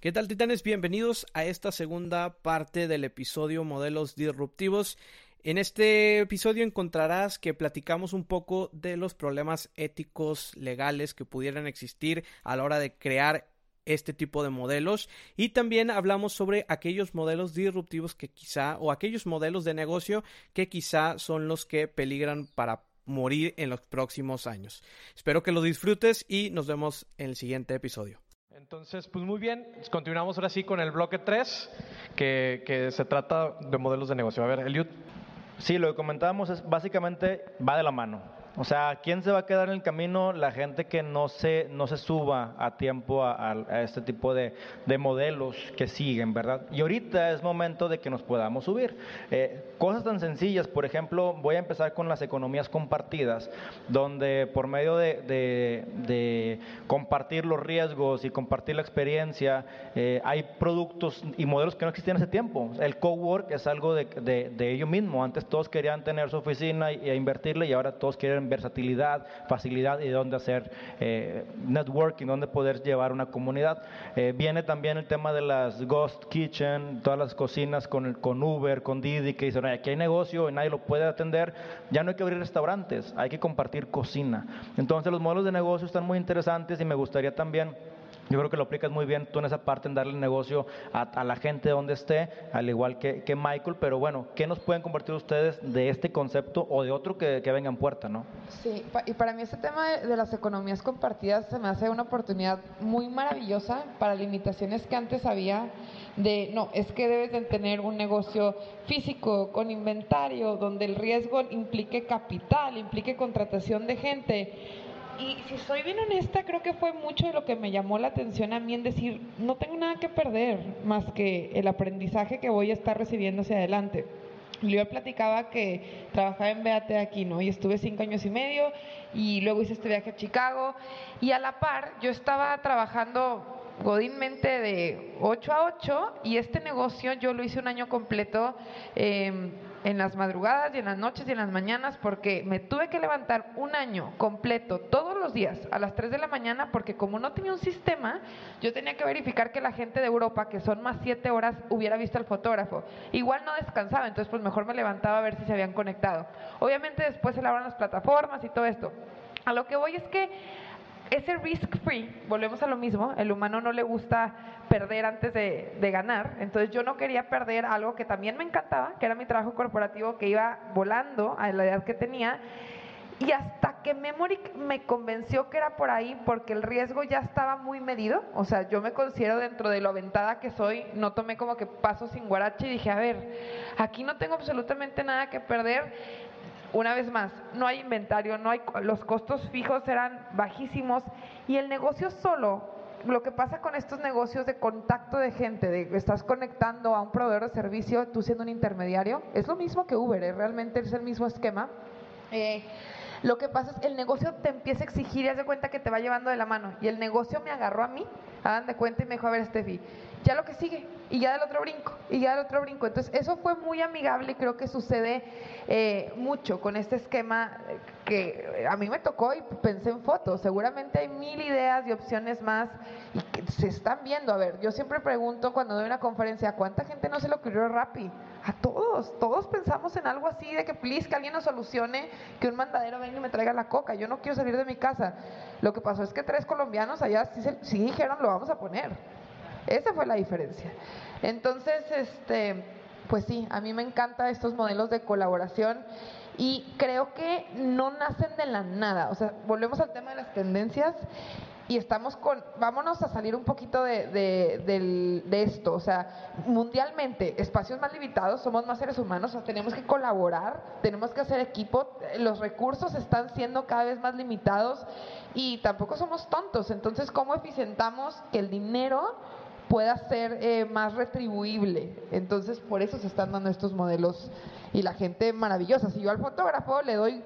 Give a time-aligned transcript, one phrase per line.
[0.00, 0.62] ¿Qué tal titanes?
[0.62, 4.96] Bienvenidos a esta segunda parte del episodio Modelos Disruptivos.
[5.42, 11.66] En este episodio encontrarás que platicamos un poco de los problemas éticos, legales que pudieran
[11.66, 13.50] existir a la hora de crear
[13.86, 19.26] este tipo de modelos y también hablamos sobre aquellos modelos disruptivos que quizá o aquellos
[19.26, 20.22] modelos de negocio
[20.52, 24.84] que quizá son los que peligran para morir en los próximos años.
[25.16, 28.20] Espero que lo disfrutes y nos vemos en el siguiente episodio.
[28.56, 31.70] Entonces, pues muy bien, continuamos ahora sí con el bloque 3,
[32.16, 34.42] que, que se trata de modelos de negocio.
[34.42, 34.86] A ver, Eliud.
[35.58, 38.37] Sí, lo que comentábamos es básicamente va de la mano.
[38.60, 40.32] O sea, ¿quién se va a quedar en el camino?
[40.32, 43.54] La gente que no se, no se suba a tiempo a,
[43.84, 44.52] este tipo de,
[44.84, 46.62] de, modelos que siguen, ¿verdad?
[46.72, 48.96] Y ahorita es momento de que nos podamos subir.
[49.30, 53.48] Eh, cosas tan sencillas, por ejemplo, voy a empezar con las economías compartidas,
[53.86, 55.22] donde por medio de,
[55.94, 61.90] de, compartir los riesgos y compartir la experiencia, eh, hay productos y modelos que no
[61.90, 62.72] existían hace tiempo.
[62.80, 65.22] El cowork es algo de, ello mismo.
[65.22, 70.08] Antes todos querían tener su oficina e invertirle y ahora todos quieren versatilidad, facilidad y
[70.08, 73.82] dónde hacer eh, networking, dónde poder llevar una comunidad.
[74.16, 78.82] Eh, viene también el tema de las ghost kitchen, todas las cocinas con, con Uber,
[78.82, 81.54] con Didi, que dicen, aquí hay negocio y nadie lo puede atender,
[81.90, 84.46] ya no hay que abrir restaurantes, hay que compartir cocina.
[84.76, 87.74] Entonces los modelos de negocio están muy interesantes y me gustaría también
[88.30, 91.24] yo creo que lo aplicas muy bien tú en esa parte, en darle negocio a,
[91.24, 93.76] la gente donde esté, al igual que, Michael.
[93.80, 97.52] Pero bueno, ¿qué nos pueden compartir ustedes de este concepto o de otro que, que
[97.52, 98.24] venga en puerta, no?
[98.62, 102.58] Sí, y para mí este tema de, las economías compartidas se me hace una oportunidad
[102.80, 105.70] muy maravillosa para limitaciones que antes había
[106.16, 108.56] de, no, es que debes de tener un negocio
[108.86, 114.52] físico con inventario, donde el riesgo implique capital, implique contratación de gente
[115.18, 118.08] y si soy bien honesta, creo que fue mucho de lo que me llamó la
[118.08, 122.50] atención a mí en decir, no tengo nada que perder más que el aprendizaje que
[122.50, 124.06] voy a estar recibiendo hacia adelante.
[124.62, 127.40] Yo platicaba que trabajaba en BAT aquí, ¿no?
[127.40, 128.72] Y estuve cinco años y medio
[129.14, 130.74] y luego hice este viaje a Chicago
[131.20, 133.44] y a la par yo estaba trabajando
[133.84, 138.54] godínmente de 8 a 8 y este negocio yo lo hice un año completo.
[138.96, 139.50] Eh,
[139.84, 142.98] en las madrugadas y en las noches y en las mañanas porque me tuve que
[142.98, 147.18] levantar un año completo todos los días a las 3 de la mañana porque como
[147.18, 148.20] no tenía un sistema,
[148.60, 151.96] yo tenía que verificar que la gente de Europa, que son más 7 horas, hubiera
[151.96, 152.84] visto al fotógrafo.
[153.12, 156.26] Igual no descansaba, entonces pues mejor me levantaba a ver si se habían conectado.
[156.58, 158.92] Obviamente después se lavan las plataformas y todo esto.
[159.44, 160.28] A lo que voy es que
[161.10, 164.34] ese risk free, volvemos a lo mismo, el humano no le gusta
[164.68, 169.06] perder antes de, ganar, entonces yo no quería perder algo que también me encantaba, que
[169.06, 172.38] era mi trabajo corporativo que iba volando a la edad que tenía,
[173.20, 177.56] y hasta que Memory me convenció que era por ahí, porque el riesgo ya estaba
[177.56, 181.36] muy medido, o sea, yo me considero dentro de lo aventada que soy, no tomé
[181.36, 183.16] como que paso sin guarache y dije, a ver,
[183.76, 186.27] aquí no tengo absolutamente nada que perder
[186.72, 191.02] una vez más, no hay inventario, no hay, los costos fijos eran bajísimos
[191.46, 192.62] y el negocio solo,
[193.04, 197.10] lo que pasa con estos negocios de contacto de gente, de estás conectando a un
[197.10, 200.32] proveedor de servicio, tú siendo un intermediario, es lo mismo que Uber, ¿eh?
[200.32, 201.68] realmente es el mismo esquema.
[202.30, 202.62] Eh,
[203.22, 205.80] lo que pasa es el negocio te empieza a exigir y haz de cuenta que
[205.80, 206.74] te va llevando de la mano.
[206.80, 208.06] Y el negocio me agarró a mí,
[208.44, 209.80] hagan de cuenta y me dijo, a ver, Steffi,
[210.24, 212.86] ya lo que sigue, y ya del otro brinco, y ya del otro brinco.
[212.86, 215.22] Entonces, eso fue muy amigable y creo que sucede
[215.66, 217.58] eh, mucho con este esquema
[218.04, 220.40] que a mí me tocó y pensé en fotos.
[220.40, 222.68] Seguramente hay mil ideas y opciones más
[223.14, 224.32] y que se están viendo.
[224.32, 227.68] A ver, yo siempre pregunto cuando doy una conferencia, ¿cuánta gente no se le ocurrió
[227.68, 228.10] Rappi?
[228.44, 232.08] A todos, todos pensamos en algo así de que, please, que alguien nos solucione,
[232.40, 233.94] que un mandadero venga y me traiga la coca.
[233.94, 235.14] Yo no quiero salir de mi casa.
[235.60, 239.17] Lo que pasó es que tres colombianos allá sí, sí dijeron, lo vamos a poner.
[239.68, 240.72] Esa fue la diferencia.
[241.22, 242.64] Entonces, este,
[243.08, 245.84] pues sí, a mí me encantan estos modelos de colaboración
[246.36, 249.10] y creo que no nacen de la nada.
[249.10, 250.94] O sea, volvemos al tema de las tendencias
[251.68, 257.78] y estamos con, vámonos a salir un poquito de, de, esto, o sea, mundialmente, espacios
[257.78, 262.94] más limitados, somos más seres humanos, tenemos que colaborar, tenemos que hacer equipo, los recursos
[262.94, 264.84] están siendo cada vez más limitados
[265.34, 269.16] y tampoco somos tontos, entonces, ¿cómo eficientamos que el dinero
[269.68, 271.94] pueda ser eh, más retribuible.
[272.10, 274.30] Entonces, por eso se están dando estos modelos
[274.72, 275.90] y la gente maravillosa.
[275.90, 277.22] Si yo al fotógrafo le doy,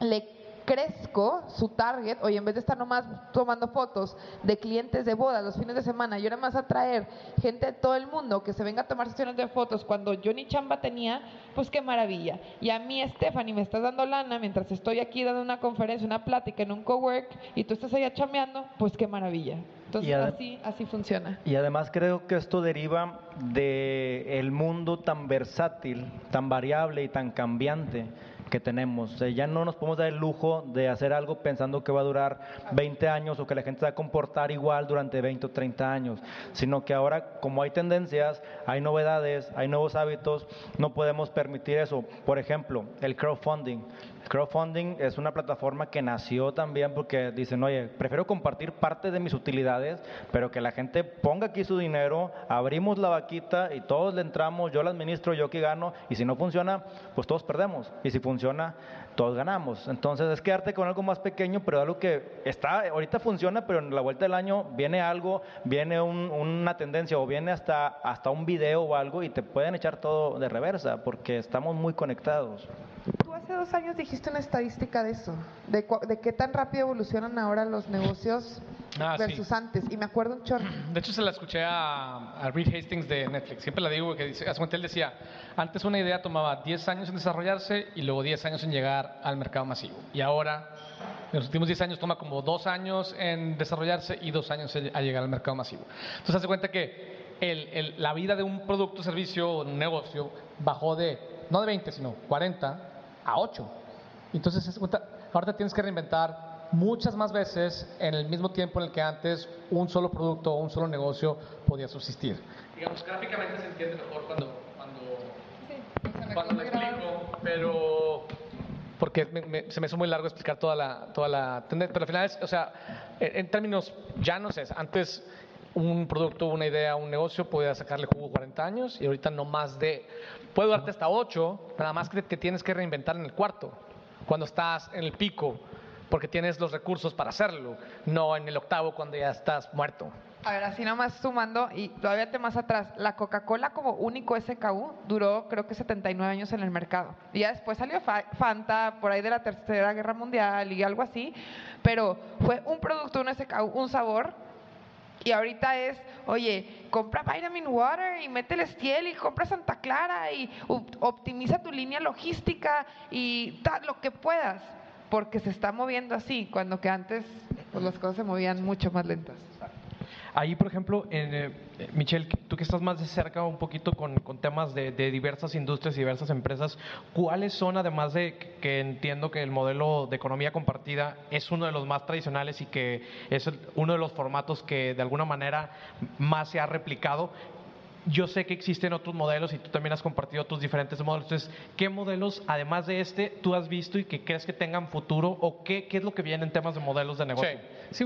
[0.00, 0.34] le
[0.64, 5.42] crezco su target, oye, en vez de estar nomás tomando fotos de clientes de boda
[5.42, 7.06] los fines de semana, yo era más atraer
[7.40, 10.32] gente de todo el mundo que se venga a tomar sesiones de fotos cuando yo
[10.32, 11.20] ni chamba tenía,
[11.54, 12.40] pues qué maravilla.
[12.60, 16.24] Y a mí, Stephanie, me estás dando lana mientras estoy aquí dando una conferencia, una
[16.24, 19.58] plática en un cowork y tú estás allá chambeando, pues qué maravilla.
[19.94, 21.38] Entonces así, así funciona.
[21.44, 23.20] Y además creo que esto deriva
[23.52, 28.06] de el mundo tan versátil, tan variable y tan cambiante
[28.50, 29.18] que tenemos.
[29.34, 32.40] ya no nos podemos dar el lujo de hacer algo pensando que va a durar
[32.70, 35.92] 20 años o que la gente se va a comportar igual durante 20 o 30
[35.92, 36.20] años,
[36.52, 40.46] sino que ahora como hay tendencias, hay novedades, hay nuevos hábitos,
[40.78, 42.04] no podemos permitir eso.
[42.24, 43.80] Por ejemplo, el crowdfunding.
[44.28, 49.34] Crowdfunding es una plataforma que nació también porque dicen, oye, prefiero compartir parte de mis
[49.34, 54.22] utilidades, pero que la gente ponga aquí su dinero, abrimos la vaquita y todos le
[54.22, 56.84] entramos, yo la administro, yo que gano, y si no funciona,
[57.14, 58.74] pues todos perdemos, y si funciona,
[59.14, 59.88] todos ganamos.
[59.88, 63.94] Entonces es quedarte con algo más pequeño, pero algo que está, ahorita funciona, pero en
[63.94, 68.82] la vuelta del año viene algo, viene una tendencia o viene hasta, hasta un video
[68.82, 72.68] o algo y te pueden echar todo de reversa porque estamos muy conectados.
[73.44, 75.34] Hace dos años dijiste una estadística de eso,
[75.66, 78.62] de, de qué tan rápido evolucionan ahora los negocios
[78.98, 80.64] ah, versus antes, y me acuerdo un chorro.
[80.94, 84.46] De hecho, se la escuché a, Reed Hastings de Netflix, siempre la digo, que dice,
[84.46, 85.12] él decía,
[85.58, 89.36] antes una idea tomaba 10 años en desarrollarse y luego 10 años en llegar al
[89.36, 90.70] mercado masivo, y ahora
[91.30, 95.02] en los últimos 10 años toma como 2 años en desarrollarse y 2 años a
[95.02, 95.82] llegar al mercado masivo.
[96.12, 100.30] Entonces, hace cuenta que el, la vida de un producto, servicio o un negocio
[100.60, 101.18] bajó de,
[101.50, 102.92] no de 20, sino 40
[103.24, 103.66] a 8.
[104.32, 104.80] Entonces,
[105.32, 109.48] ahora tienes que reinventar muchas más veces en el mismo tiempo en el que antes
[109.70, 112.42] un solo producto o un solo negocio podía subsistir.
[112.74, 118.26] Digamos, gráficamente se entiende mejor cuando, cuando, cuando lo explico, pero
[118.98, 119.26] porque
[119.68, 122.38] se me hizo muy largo explicar toda la, toda la tendencia, pero al final es,
[122.42, 122.72] o sea,
[123.20, 125.22] en, en términos llanos es, antes
[125.74, 129.78] un producto, una idea, un negocio, podía sacarle jugo 40 años y ahorita no más
[129.78, 130.06] de,
[130.54, 133.72] puede darte hasta 8, nada más que, que tienes que reinventar en el cuarto,
[134.26, 135.58] cuando estás en el pico,
[136.08, 137.76] porque tienes los recursos para hacerlo,
[138.06, 140.10] no en el octavo cuando ya estás muerto.
[140.44, 144.92] A ver, así nomás sumando, y todavía te más atrás, la Coca-Cola como único SKU
[145.08, 147.14] duró creo que 79 años en el mercado.
[147.32, 151.34] Y ya después salió Fanta, por ahí de la Tercera Guerra Mundial y algo así,
[151.82, 154.43] pero fue un producto, un SKU, un sabor
[155.24, 160.50] y ahorita es, oye, compra Vitamin Water y métele Stiel y compra Santa Clara y
[161.00, 164.62] optimiza tu línea logística y tal, lo que puedas,
[165.10, 167.24] porque se está moviendo así, cuando que antes
[167.72, 169.36] pues, las cosas se movían mucho más lentas.
[170.36, 171.50] Ahí, por ejemplo, en, eh,
[171.92, 176.00] Michelle, tú que estás más de cerca un poquito con, temas de, diversas industrias y
[176.00, 176.76] diversas empresas,
[177.12, 181.72] ¿cuáles son, además de que entiendo que el modelo de economía compartida es uno de
[181.72, 185.70] los más tradicionales y que es uno de los formatos que de alguna manera
[186.18, 187.30] más se ha replicado,
[188.06, 191.26] yo sé que existen otros modelos y tú también has compartido tus diferentes modelos.
[191.26, 195.28] Entonces, ¿qué modelos, además de este, tú has visto y que crees que tengan futuro
[195.40, 197.58] o qué, qué es lo que viene en temas de modelos de negocio?
[197.90, 198.04] Sí,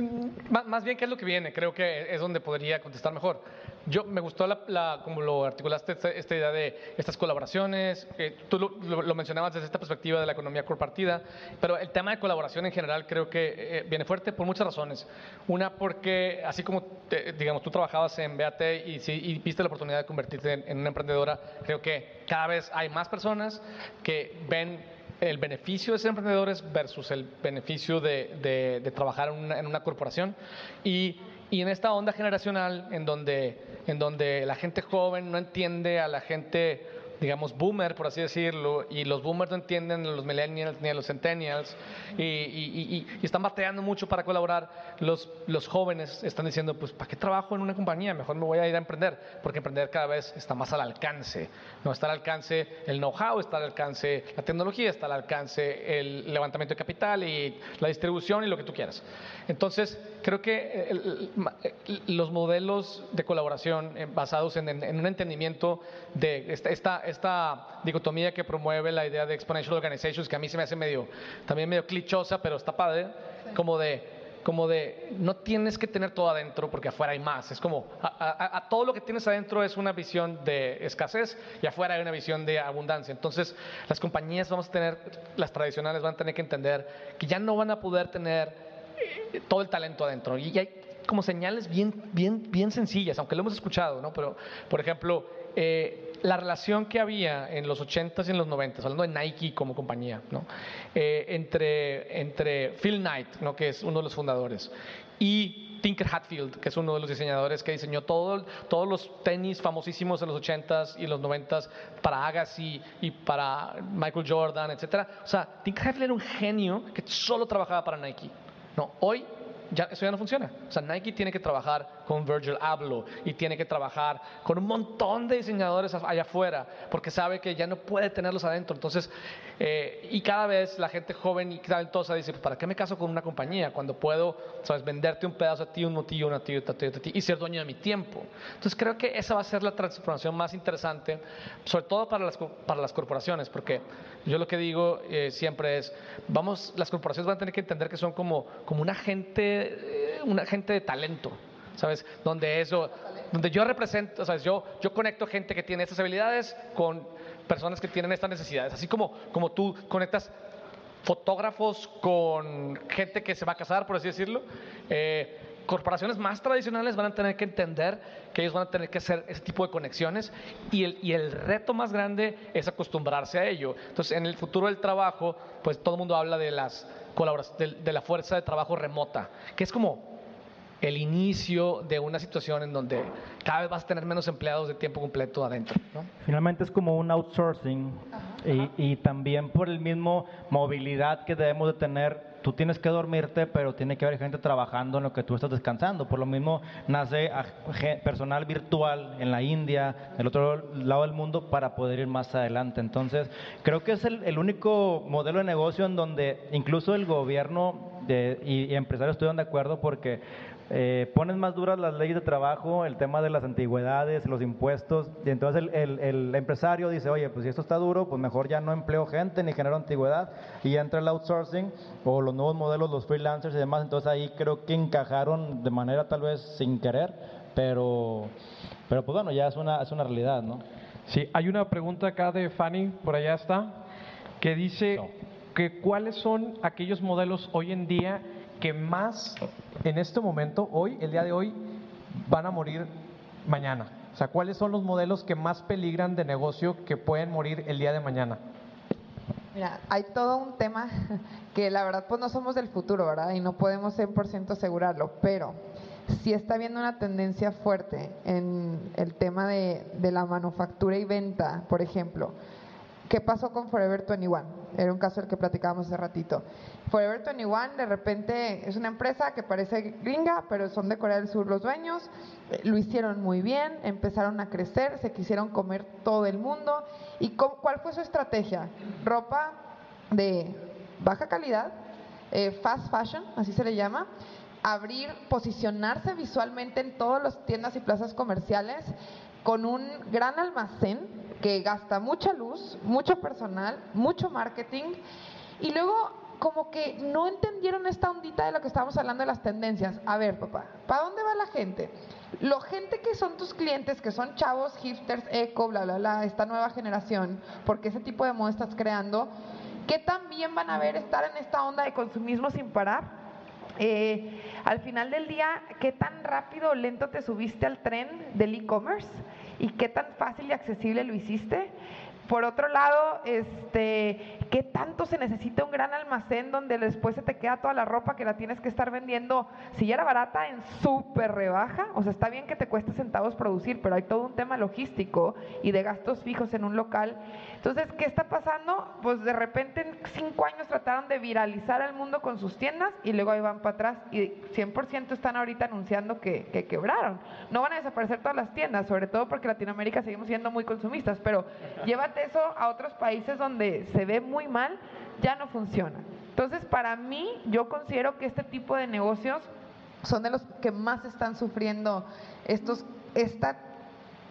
[0.51, 3.41] más bien qué es lo que viene, creo que es donde podría contestar mejor.
[3.87, 8.07] Yo me gustó la, como lo articulaste esta, idea de estas colaboraciones.
[8.51, 11.23] tú lo, mencionabas desde esta perspectiva de la economía compartida,
[11.59, 15.07] pero el tema de colaboración en general creo que eh, viene fuerte por muchas razones.
[15.47, 16.85] Una porque así como
[17.39, 21.41] digamos tú trabajabas en BAT y, y, viste la oportunidad de convertirte en, una emprendedora,
[21.65, 23.63] creo que cada vez hay más personas
[24.03, 24.79] que ven
[25.21, 29.81] el beneficio de ser emprendedores versus el beneficio de, de, trabajar en una, en una
[29.81, 30.37] corporación.
[30.85, 31.19] Y
[31.51, 36.09] y en esta onda generacional en donde, en donde la gente joven no entiende a
[36.09, 36.87] la gente
[37.21, 40.95] digamos, boomer, por así decirlo, y los boomers no entienden a los millennials ni a
[40.95, 41.77] los centennials,
[42.17, 44.97] y, están bateando mucho para colaborar.
[45.01, 45.29] Los,
[45.69, 48.15] jóvenes están diciendo, pues, ¿para qué trabajo en una compañía?
[48.15, 51.49] Mejor me voy a ir a emprender, porque emprender cada vez está más al alcance.
[51.85, 56.33] No está al alcance el know-how, está al alcance la tecnología, está al alcance el
[56.33, 59.03] levantamiento de capital y la distribución y lo que tú quieras.
[59.49, 61.29] Entonces, creo que
[62.07, 65.81] los modelos de colaboración eh, basados en, en, un entendimiento
[66.15, 70.49] de esta, esta esta dicotomía que promueve la idea de exponential organizations, que a mí
[70.49, 71.09] se me hace medio,
[71.47, 73.09] también medio clichosa, pero está padre,
[73.55, 77.51] como de como de no tienes que tener todo adentro porque afuera hay más.
[77.51, 81.97] Es como a, todo lo que tienes adentro es una visión de escasez y afuera
[81.97, 83.13] hay una visión de abundancia.
[83.13, 83.55] Entonces
[83.89, 84.97] las compañías vamos a tener,
[85.37, 88.55] las tradicionales van a tener que entender que ya no van a poder tener
[89.35, 90.39] eh, todo el talento adentro.
[90.39, 90.71] Y hay
[91.07, 94.13] como señales bien, bien, bien sencillas, aunque lo hemos escuchado, ¿no?
[94.13, 94.37] Pero,
[94.69, 99.03] por ejemplo, eh, la relación que había en los 80s y en los 90s, hablando
[99.03, 100.45] de Nike como compañía, ¿no?
[100.95, 103.55] Eh, entre, entre Phil Knight, ¿no?
[103.55, 104.71] que es uno de los fundadores,
[105.19, 109.61] y Tinker Hatfield, que es uno de los diseñadores que diseñó todo, todos los tenis
[109.63, 111.69] famosísimos en los 80s y los 90s
[112.03, 115.07] para Agassi y para Michael Jordan, etc.
[115.23, 118.31] O sea, Tinker Hatfield era un genio que solo trabajaba para Nike.
[118.77, 118.93] ¿no?
[119.01, 119.25] Hoy
[119.71, 120.51] ya, eso ya no funciona.
[120.69, 124.67] O sea, Nike tiene que trabajar con Virgil Abloh y tiene que trabajar con un
[124.67, 128.75] montón de diseñadores allá afuera porque sabe que ya no puede tenerlos adentro.
[128.75, 129.11] Entonces,
[129.61, 133.11] eh, y cada vez la gente joven y talentosa dice, ¿para qué me caso con
[133.11, 136.73] una compañía cuando puedo, sabes, venderte un pedazo a ti, un motillo, una tío, a
[136.73, 138.25] ti y ser dueño de mi tiempo?
[138.55, 141.21] Entonces, creo que esa va a ser la transformación más interesante,
[141.65, 143.83] sobre todo para las, para las corporaciones, porque
[144.25, 145.93] yo lo que digo eh, siempre es,
[146.27, 150.23] vamos, las corporaciones van a tener que entender que son como, como un agente, eh,
[150.25, 151.33] un agente de talento,
[151.79, 152.05] ¿sabes?
[152.25, 152.91] Donde eso,
[153.33, 154.43] donde yo represento, ¿sabes?
[154.43, 157.07] Yo, yo conecto gente que tiene estas habilidades con
[157.47, 160.31] personas que tienen estas necesidades, así como, como tú conectas
[161.05, 164.43] fotógrafos con gente que se va a casar, por así decirlo.
[164.91, 168.01] Eh, corporaciones más tradicionales van a tener que entender
[168.33, 170.33] que ellos van a tener que hacer ese tipo de conexiones
[170.73, 173.77] y el, y el reto más grande es acostumbrarse a ello.
[173.89, 176.89] Entonces, en el futuro del trabajo, pues todo el mundo habla de, las
[177.59, 180.18] de, de la fuerza de trabajo remota, que es como
[180.81, 183.03] el inicio de una situación en donde
[183.45, 185.75] cada vez vas a tener menos empleados de tiempo completo adentro.
[186.25, 187.93] Finalmente es como un outsourcing
[188.45, 193.47] y, y, también por el mismo movilidad que debemos de tener tú tienes que dormirte,
[193.47, 196.09] pero tiene que haber gente trabajando en lo que tú estás descansando.
[196.09, 197.31] Por lo mismo nace
[198.05, 202.35] personal virtual en la India, en el otro lado del mundo, para poder ir más
[202.35, 202.81] adelante.
[202.81, 203.31] Entonces,
[203.63, 208.75] creo que es el, único modelo de negocio en donde incluso el gobierno y, y
[208.75, 210.21] empresarios estuvieron de acuerdo porque
[210.71, 215.09] eh, ponen más duras las leyes de trabajo, el tema de las antigüedades, los impuestos,
[215.25, 218.61] y entonces el, el, empresario dice, oye, pues si esto está duro, pues mejor ya
[218.61, 220.31] no empleo gente ni genero antigüedad,
[220.63, 221.73] y entra el outsourcing
[222.05, 226.07] o los nuevos modelos, los freelancers y demás, entonces ahí creo que encajaron de manera
[226.07, 227.15] tal vez sin querer,
[227.55, 228.27] pero,
[228.91, 230.59] pero pues bueno, ya es una, es una realidad, ¿no?
[231.07, 233.73] Sí, hay una pregunta acá de Fanny, por allá está,
[234.39, 235.01] que dice
[235.55, 238.21] que cuáles son aquellos modelos hoy en día
[238.59, 239.35] que más
[239.85, 241.53] en este momento, hoy, el día de hoy,
[242.29, 242.87] van a morir
[243.47, 243.87] mañana?
[244.13, 247.79] O sea, ¿cuáles son los modelos que más peligran de negocio que pueden morir el
[247.79, 248.39] día de mañana?
[249.55, 250.89] Mira, hay todo un tema
[251.55, 253.31] que la verdad pues no somos del futuro, ¿verdad?
[253.31, 255.55] Y no podemos 100% asegurarlo, pero
[256.23, 261.83] sí está habiendo una tendencia fuerte en el tema de, la manufactura y venta, por
[261.83, 262.33] ejemplo.
[263.09, 264.58] ¿Qué pasó con Forever 21?
[264.77, 266.43] Era un caso del que platicábamos hace ratito.
[266.91, 271.29] Forever 21 de repente es una empresa que parece gringa, pero son de Corea del
[271.29, 272.11] Sur los dueños.
[272.51, 276.85] Eh, lo hicieron muy bien, empezaron a crecer, se quisieron comer todo el mundo.
[277.21, 278.69] ¿Y cuál fue su estrategia?
[279.05, 279.53] Ropa
[280.11, 280.55] de
[281.01, 281.73] baja calidad,
[282.31, 284.07] eh, fast fashion, así se le llama,
[284.63, 288.85] abrir, posicionarse visualmente en todas las tiendas y plazas comerciales
[289.43, 290.99] con un gran almacén
[291.41, 294.95] que gasta mucha luz, mucho personal, mucho marketing
[295.61, 299.43] y luego como que no entendieron esta ondita de lo que estábamos hablando de las
[299.43, 300.01] tendencias.
[300.07, 301.91] A ver, papá, ¿para dónde va la gente?
[302.41, 306.47] Lo gente que son tus clientes, que son chavos, hipsters, eco, bla, bla, bla, esta
[306.47, 309.29] nueva generación, porque ese tipo de moda estás creando,
[309.87, 313.19] ¿qué también van a ver estar en esta onda de consumismo sin parar?
[313.81, 318.55] Eh, al final del día, ¿qué tan rápido o lento te subiste al tren del
[318.55, 319.09] e-commerce?
[319.59, 321.71] ¿Y qué tan fácil y accesible lo hiciste?
[322.29, 327.39] Por otro lado, este, ¿qué tanto se necesita un gran almacén donde después se te
[327.39, 330.63] queda toda la ropa que la tienes que estar vendiendo, si ya era barata, en
[330.83, 331.87] súper rebaja?
[331.95, 335.37] O sea, está bien que te cueste centavos producir, pero hay todo un tema logístico
[335.63, 337.17] y de gastos fijos en un local.
[337.55, 338.99] Entonces, ¿qué está pasando?
[339.01, 343.15] Pues de repente en cinco años trataron de viralizar al mundo con sus tiendas y
[343.15, 347.19] luego ahí van para atrás y 100% están ahorita anunciando que, que quebraron.
[347.51, 351.19] No van a desaparecer todas las tiendas, sobre todo porque Latinoamérica seguimos siendo muy consumistas,
[351.21, 351.47] pero
[351.87, 354.79] llévate eso a otros países donde se ve muy mal,
[355.23, 355.99] ya no funciona.
[356.31, 359.43] Entonces, para mí, yo considero que este tipo de negocios
[360.03, 362.05] son de los que más están sufriendo
[362.47, 362.85] estos,
[363.15, 363.57] esta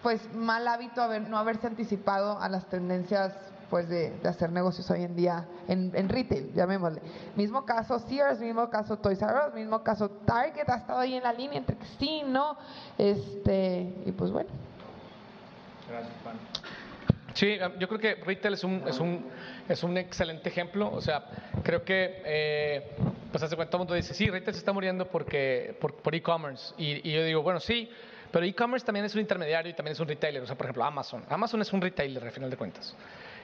[0.02, 3.34] pues mal hábito haber, no haberse anticipado a las tendencias
[3.70, 7.02] pues de, hacer negocios hoy en día en, retail, llamémosle.
[7.36, 11.24] Mismo caso Sears, mismo caso Toys R Us, mismo caso Target ha estado ahí en
[11.24, 12.58] la línea entre que sí, no,
[12.98, 14.50] este, y pues bueno.
[15.90, 16.38] Gracias, Juan.
[17.38, 19.24] Sí, yo creo que retail es un, es un,
[19.70, 20.92] es un excelente ejemplo.
[20.92, 21.24] O sea,
[21.64, 22.96] creo que, eh,
[23.32, 26.16] pues hace cuenta, todo el mundo dice, sí, retail se está muriendo porque, por, por
[26.16, 26.74] e-commerce.
[26.80, 27.92] Y, yo digo, bueno, sí,
[28.32, 30.42] pero e-commerce también es un intermediario y también es un retailer.
[30.42, 31.24] O sea, por ejemplo, Amazon.
[31.30, 32.96] Amazon es un retailer, al final de cuentas.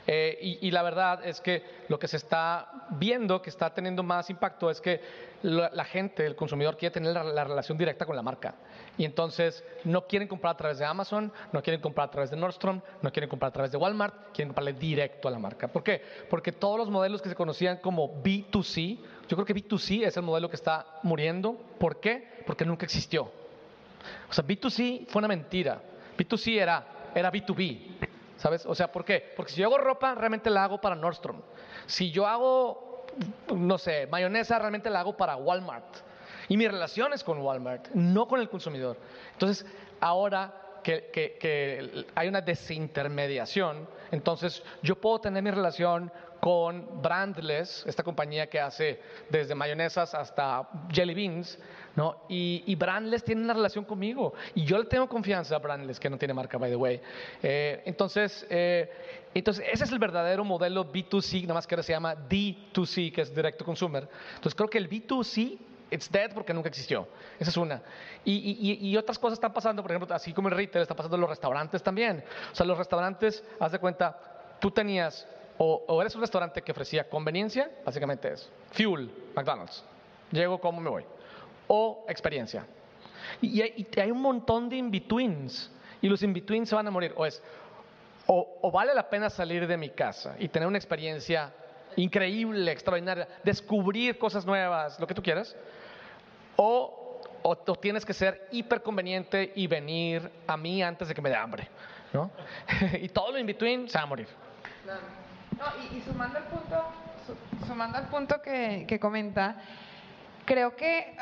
[0.06, 4.30] Eh, y, la verdad es que lo que se está viendo, que está teniendo más
[4.30, 5.00] impacto, es que
[5.44, 8.56] la, gente, el consumidor, quiere tener la, relación directa con la marca.
[8.98, 12.38] Y entonces no quieren comprar a través de Amazon, no quieren comprar a través de
[12.38, 15.68] Nordstrom, no quieren comprar a través de Walmart, quieren comprarle directo a la marca.
[15.70, 16.02] ¿Por qué?
[16.30, 20.24] Porque todos los modelos que se conocían como B2C, yo creo que B2C es el
[20.24, 21.54] modelo que está muriendo.
[21.80, 22.28] ¿Por qué?
[22.46, 23.32] Porque nunca existió.
[24.30, 25.82] O sea, B2C fue una mentira.
[26.18, 28.13] B2C era, era B2B.
[28.44, 28.66] ¿Sabes?
[28.66, 29.32] O sea, ¿por qué?
[29.38, 31.42] Porque si yo hago ropa, realmente la hago para Nordstrom.
[31.86, 33.06] Si yo hago,
[33.56, 35.96] no sé, mayonesa, realmente la hago para Walmart.
[36.50, 38.98] Y mi relación es con Walmart, no con el consumidor.
[39.32, 39.66] Entonces,
[40.02, 46.12] ahora que, que, hay una desintermediación, entonces yo puedo tener mi relación
[46.44, 51.58] con Brandless, esta compañía que hace desde mayonesas hasta jelly beans,
[51.96, 52.26] ¿no?
[52.28, 56.10] Y, y, Brandless tiene una relación conmigo y yo le tengo confianza a Brandless, que
[56.10, 57.00] no tiene marca, by the way.
[57.42, 58.92] Eh, entonces, eh,
[59.34, 63.22] entonces, ese es el verdadero modelo B2C, nada más que ahora se llama D2C, que
[63.22, 64.06] es Directo Consumer.
[64.36, 65.58] Entonces, creo que el B2C
[65.92, 67.08] It's dead porque nunca existió.
[67.40, 67.82] Esa es una.
[68.26, 71.30] Y, otras cosas están pasando, por ejemplo, así como el retail, está pasando en los
[71.30, 72.22] restaurantes también.
[72.52, 74.18] O sea, los restaurantes, haz de cuenta,
[74.60, 75.26] tú tenías
[75.58, 79.84] o, eres un restaurante que ofrecía conveniencia, básicamente es fuel, McDonald's.
[80.32, 81.06] Llego, como me voy.
[81.68, 82.66] O experiencia.
[83.42, 85.72] Y, hay un montón de in-betweens.
[86.02, 87.14] Y los in-betweens se van a morir.
[87.16, 87.42] O es,
[88.26, 91.54] o, vale la pena salir de mi casa y tener una experiencia
[91.96, 95.56] increíble, extraordinaria, descubrir cosas nuevas, lo que tú quieras.
[96.56, 101.30] O, o, tienes que ser hiper conveniente y venir a mí antes de que me
[101.30, 101.70] dé hambre.
[102.12, 102.32] ¿no?
[103.02, 104.28] y todo lo in-between se va a morir.
[105.58, 106.84] No, y, sumando al punto,
[107.68, 109.56] sumando al punto que, que comenta,
[110.46, 111.16] creo que,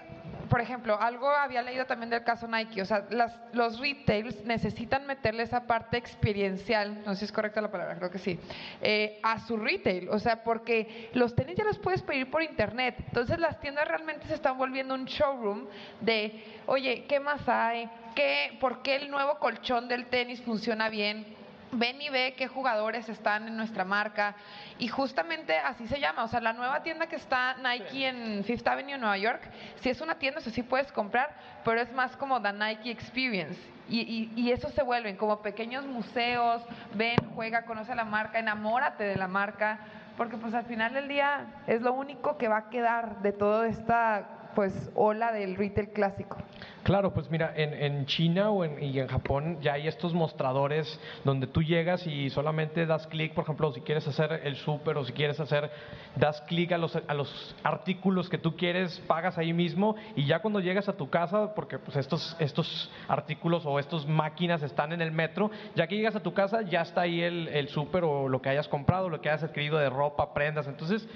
[0.50, 5.06] por ejemplo, algo había leído también del caso Nike, o sea, las, los retails necesitan
[5.06, 8.40] meterle esa parte experiencial, no sé si es correcta la palabra, creo que sí,
[8.82, 12.96] eh, a su retail, o sea, porque los tenis ya los puedes pedir por internet,
[13.08, 15.68] entonces las tiendas realmente se están volviendo un showroom
[16.02, 17.90] de, oye, ¿qué más hay?
[18.16, 21.41] ¿Qué, ¿Por qué el nuevo colchón del tenis funciona bien?
[21.74, 24.36] Ven y ve qué jugadores están en nuestra marca.
[24.78, 26.24] Y justamente así se llama.
[26.24, 29.42] O sea, la nueva tienda que está Nike en Fifth Avenue, Nueva York,
[29.82, 33.60] si es una tienda, eso sí puedes comprar, pero es más como The Nike Experience.
[33.90, 36.64] Y, y, eso se vuelven como pequeños museos,
[36.94, 39.80] ven, juega, conoce la marca, enamórate de la marca,
[40.16, 43.68] porque pues al final del día es lo único que va a quedar de toda
[43.68, 46.38] esta pues ola del retail clásico.
[46.84, 51.46] Claro, pues mira, en, China o en, y en Japón ya hay estos mostradores donde
[51.46, 55.14] tú llegas y solamente das clic, por ejemplo, si quieres hacer el súper o si
[55.14, 55.70] quieres hacer,
[56.16, 60.40] das clic a los, a los artículos que tú quieres, pagas ahí mismo y ya
[60.40, 65.02] cuando llegas a tu casa, porque pues estos, estos artículos o estas máquinas están en
[65.02, 68.28] el metro, ya que llegas a tu casa ya está ahí el, el súper o
[68.28, 70.68] lo que hayas comprado, lo que hayas adquirido de ropa, prendas.
[70.68, 71.08] Entonces,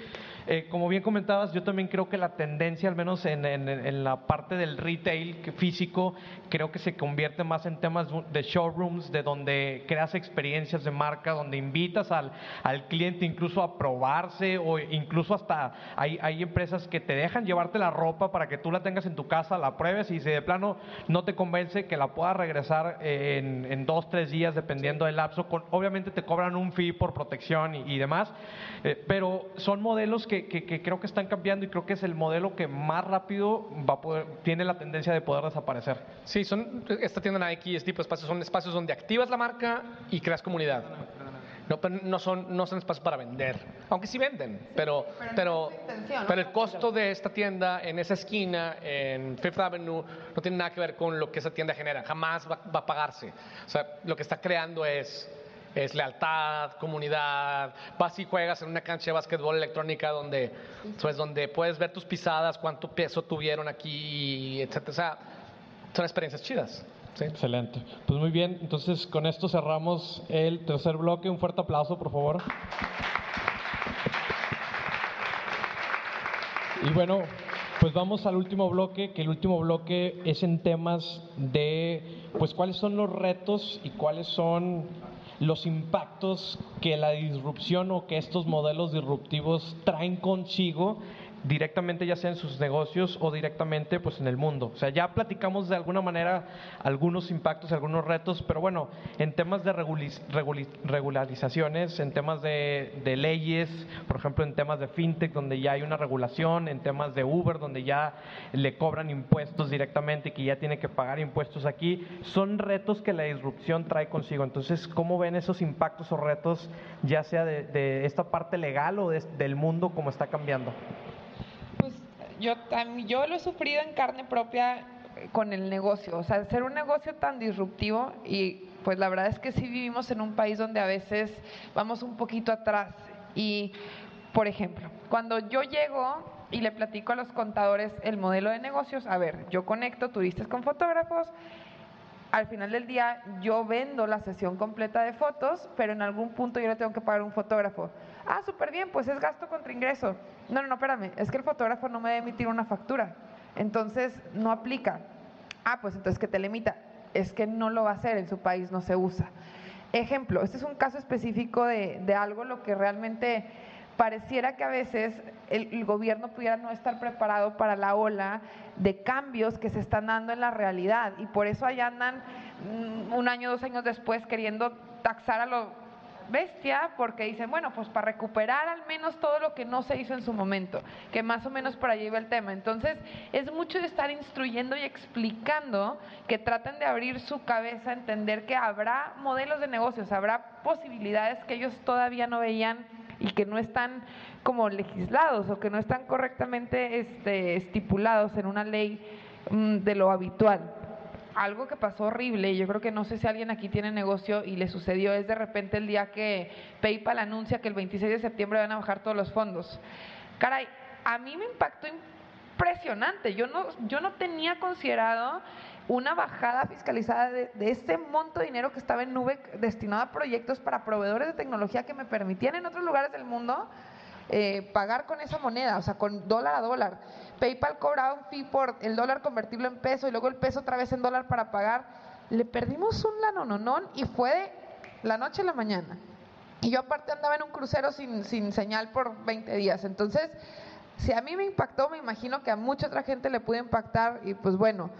[0.46, 4.04] eh, como bien comentabas, yo también creo que la tendencia, al menos en, en, en
[4.04, 6.14] la parte del retail, físico,
[6.48, 11.32] creo que se convierte más en temas de showrooms, de donde creas experiencias de marca,
[11.32, 12.32] donde invitas al,
[12.62, 17.78] al cliente incluso a probarse o incluso hasta hay, hay empresas que te dejan llevarte
[17.78, 20.42] la ropa para que tú la tengas en tu casa, la pruebes y si de
[20.42, 20.76] plano
[21.08, 25.48] no te convence que la puedas regresar en, en dos, tres días dependiendo del lapso.
[25.48, 28.32] Con, obviamente te cobran un fee por protección y, demás,
[28.84, 32.02] eh, pero son modelos que, que, que, creo que están cambiando y creo que es
[32.02, 35.98] el modelo que más rápido va a poder, tiene la tendencia de poder desaparecer.
[36.24, 39.36] Sí, son, esta tienda Nike y este tipo de espacios son espacios donde activas la
[39.36, 40.84] marca y creas comunidad.
[41.68, 43.58] No, no, son, no son espacios para vender,
[43.90, 45.70] aunque sí venden, pero, pero,
[46.28, 50.70] pero, el costo de esta tienda en esa esquina, en Fifth Avenue, no tiene nada
[50.70, 53.32] que ver con lo que esa tienda genera, jamás va, va a pagarse.
[53.66, 55.28] O sea, lo que está creando es
[55.76, 57.74] es lealtad, comunidad.
[57.98, 60.50] Vas y juegas en una cancha de básquetbol electrónica donde,
[61.00, 64.90] pues, donde puedes ver tus pisadas, cuánto peso tuvieron aquí, etcétera.
[64.90, 65.18] O sea,
[65.94, 66.84] son experiencias chidas.
[67.20, 67.80] Excelente.
[68.06, 71.28] Pues muy bien, entonces con esto cerramos el tercer bloque.
[71.28, 72.42] Un fuerte aplauso, por favor.
[76.82, 77.20] Y bueno,
[77.80, 82.76] pues vamos al último bloque, que el último bloque es en temas de, pues cuáles
[82.76, 84.86] son los retos y cuáles son
[85.40, 90.98] los impactos que la disrupción o que estos modelos disruptivos traen consigo
[91.46, 94.72] directamente ya sea en sus negocios o directamente pues en el mundo.
[94.74, 96.48] O sea, ya platicamos de alguna manera
[96.82, 103.86] algunos impactos, algunos retos, pero bueno, en temas de regularizaciones, en temas de, de leyes,
[104.08, 107.58] por ejemplo, en temas de fintech donde ya hay una regulación, en temas de Uber
[107.58, 108.14] donde ya
[108.52, 113.12] le cobran impuestos directamente y que ya tiene que pagar impuestos aquí, son retos que
[113.12, 114.44] la disrupción trae consigo.
[114.44, 116.70] Entonces, ¿cómo ven esos impactos o retos,
[117.02, 120.72] ya sea de, esta parte legal o del mundo, como está cambiando?
[122.40, 122.54] Yo,
[123.06, 124.78] yo lo he sufrido en carne propia
[125.16, 129.26] eh, con el negocio, o sea, ser un negocio tan disruptivo y pues la verdad
[129.26, 131.32] es que sí vivimos en un país donde a veces
[131.74, 132.94] vamos un poquito atrás
[133.34, 133.72] y,
[134.32, 139.06] por ejemplo, cuando yo llego y le platico a los contadores el modelo de negocios,
[139.06, 141.26] a ver, yo conecto turistas con fotógrafos,
[142.32, 146.60] al final del día yo vendo la sesión completa de fotos, pero en algún punto
[146.60, 147.90] yo le tengo que pagar un fotógrafo.
[148.26, 150.16] Ah, súper bien, pues es gasto contra ingreso.
[150.48, 153.14] No, no, no, espérame, es que el fotógrafo no me debe emitir una factura,
[153.54, 155.00] entonces no aplica.
[155.64, 156.76] Ah, pues entonces que te limita.
[157.14, 159.30] Es que no lo va a hacer, en su país no se usa.
[159.92, 163.46] Ejemplo, este es un caso específico de, de algo lo que realmente
[163.96, 165.14] pareciera que a veces
[165.48, 168.42] el, gobierno pudiera no estar preparado para la ola
[168.76, 172.22] de cambios que se están dando en la realidad y por eso allá andan
[172.64, 175.85] mm, un año, dos años después queriendo taxar a lo
[176.30, 180.14] bestia porque dicen, bueno, pues para recuperar al menos todo lo que no se hizo
[180.14, 182.52] en su momento, que más o menos por allí va el tema.
[182.52, 182.98] Entonces,
[183.32, 188.56] es mucho de estar instruyendo y explicando que traten de abrir su cabeza, entender que
[188.56, 192.86] habrá modelos de negocios, habrá posibilidades que ellos todavía no veían
[193.18, 194.02] y que no están
[194.42, 199.00] como legislados o que no están correctamente este, estipulados en una ley
[199.50, 200.85] mm, de lo habitual.
[201.36, 204.42] Algo que pasó horrible, y yo creo que no sé si alguien aquí tiene negocio
[204.42, 208.18] y le sucedió, es de repente el día que PayPal anuncia que el 26 de
[208.20, 209.78] septiembre van a bajar todos los fondos.
[210.38, 210.66] Caray,
[211.04, 213.34] a mí me impactó impresionante.
[213.34, 215.42] Yo no, yo no tenía considerado
[215.88, 220.58] una bajada fiscalizada de, ese monto de dinero que estaba en nube destinado a proyectos
[220.58, 223.68] para proveedores de tecnología que me permitían en otros lugares del mundo
[224.28, 226.98] eh, pagar con esa moneda, o sea, con dólar a dólar.
[227.38, 230.76] PayPal cobraba un fee por el dólar convertirlo en peso y luego el peso otra
[230.76, 231.84] vez en dólar para pagar.
[232.30, 234.52] Le perdimos un lanononón y fue de
[235.02, 235.96] la noche a la mañana.
[236.60, 239.84] Y yo aparte andaba en un crucero sin, sin señal por 20 días.
[239.84, 240.30] Entonces,
[240.98, 244.20] si a mí me impactó, me imagino que a mucha otra gente le puede impactar
[244.24, 244.90] y pues bueno,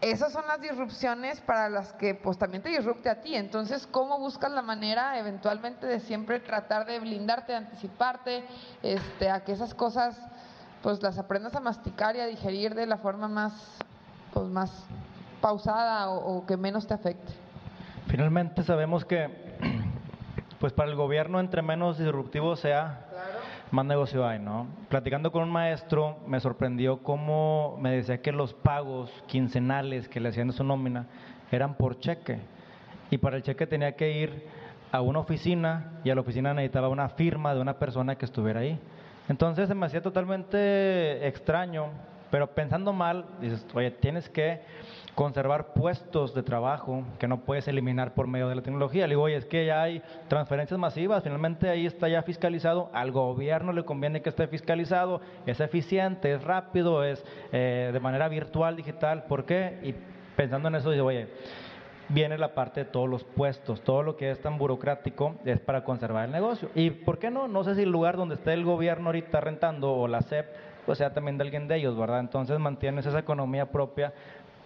[0.00, 3.34] esas son las disrupciones para las que pues también te disrupte a ti.
[3.34, 8.44] Entonces, ¿cómo buscas la manera eventualmente de siempre tratar de blindarte, de anticiparte,
[8.82, 10.18] este, a que esas cosas
[10.82, 13.52] pues las aprendas a masticar y a digerir de la forma más,
[14.32, 14.86] pues, más
[15.40, 17.32] pausada o, que menos te afecte?
[18.08, 19.28] Finalmente sabemos que
[20.58, 23.06] pues para el gobierno entre menos disruptivo sea,
[23.70, 24.66] más negocio hay, ¿no?
[24.88, 30.30] Platicando con un maestro, me sorprendió cómo me decía que los pagos quincenales que le
[30.30, 31.06] hacían de su nómina
[31.52, 32.40] eran por cheque.
[33.10, 34.46] Y para el cheque tenía que ir
[34.92, 38.60] a una oficina y a la oficina necesitaba una firma de una persona que estuviera
[38.60, 38.78] ahí.
[39.30, 41.90] Entonces se me hacía totalmente extraño,
[42.32, 44.60] pero pensando mal, dices, oye, tienes que
[45.14, 49.06] conservar puestos de trabajo que no puedes eliminar por medio de la tecnología.
[49.06, 53.12] Le digo, oye, es que ya hay transferencias masivas, finalmente ahí está ya fiscalizado, al
[53.12, 58.74] gobierno le conviene que esté fiscalizado, es eficiente, es rápido, es eh, de manera virtual,
[58.74, 59.78] digital, ¿por qué?
[59.84, 59.94] Y
[60.34, 61.28] pensando en eso, digo, oye,
[62.10, 65.84] viene la parte de todos los puestos, todo lo que es tan burocrático es para
[65.84, 66.68] conservar el negocio.
[66.74, 67.48] ¿Y por qué no?
[67.48, 70.46] No sé si el lugar donde esté el gobierno ahorita rentando o la SEP,
[70.86, 72.20] pues sea también de alguien de ellos, ¿verdad?
[72.20, 74.12] Entonces mantienes esa economía propia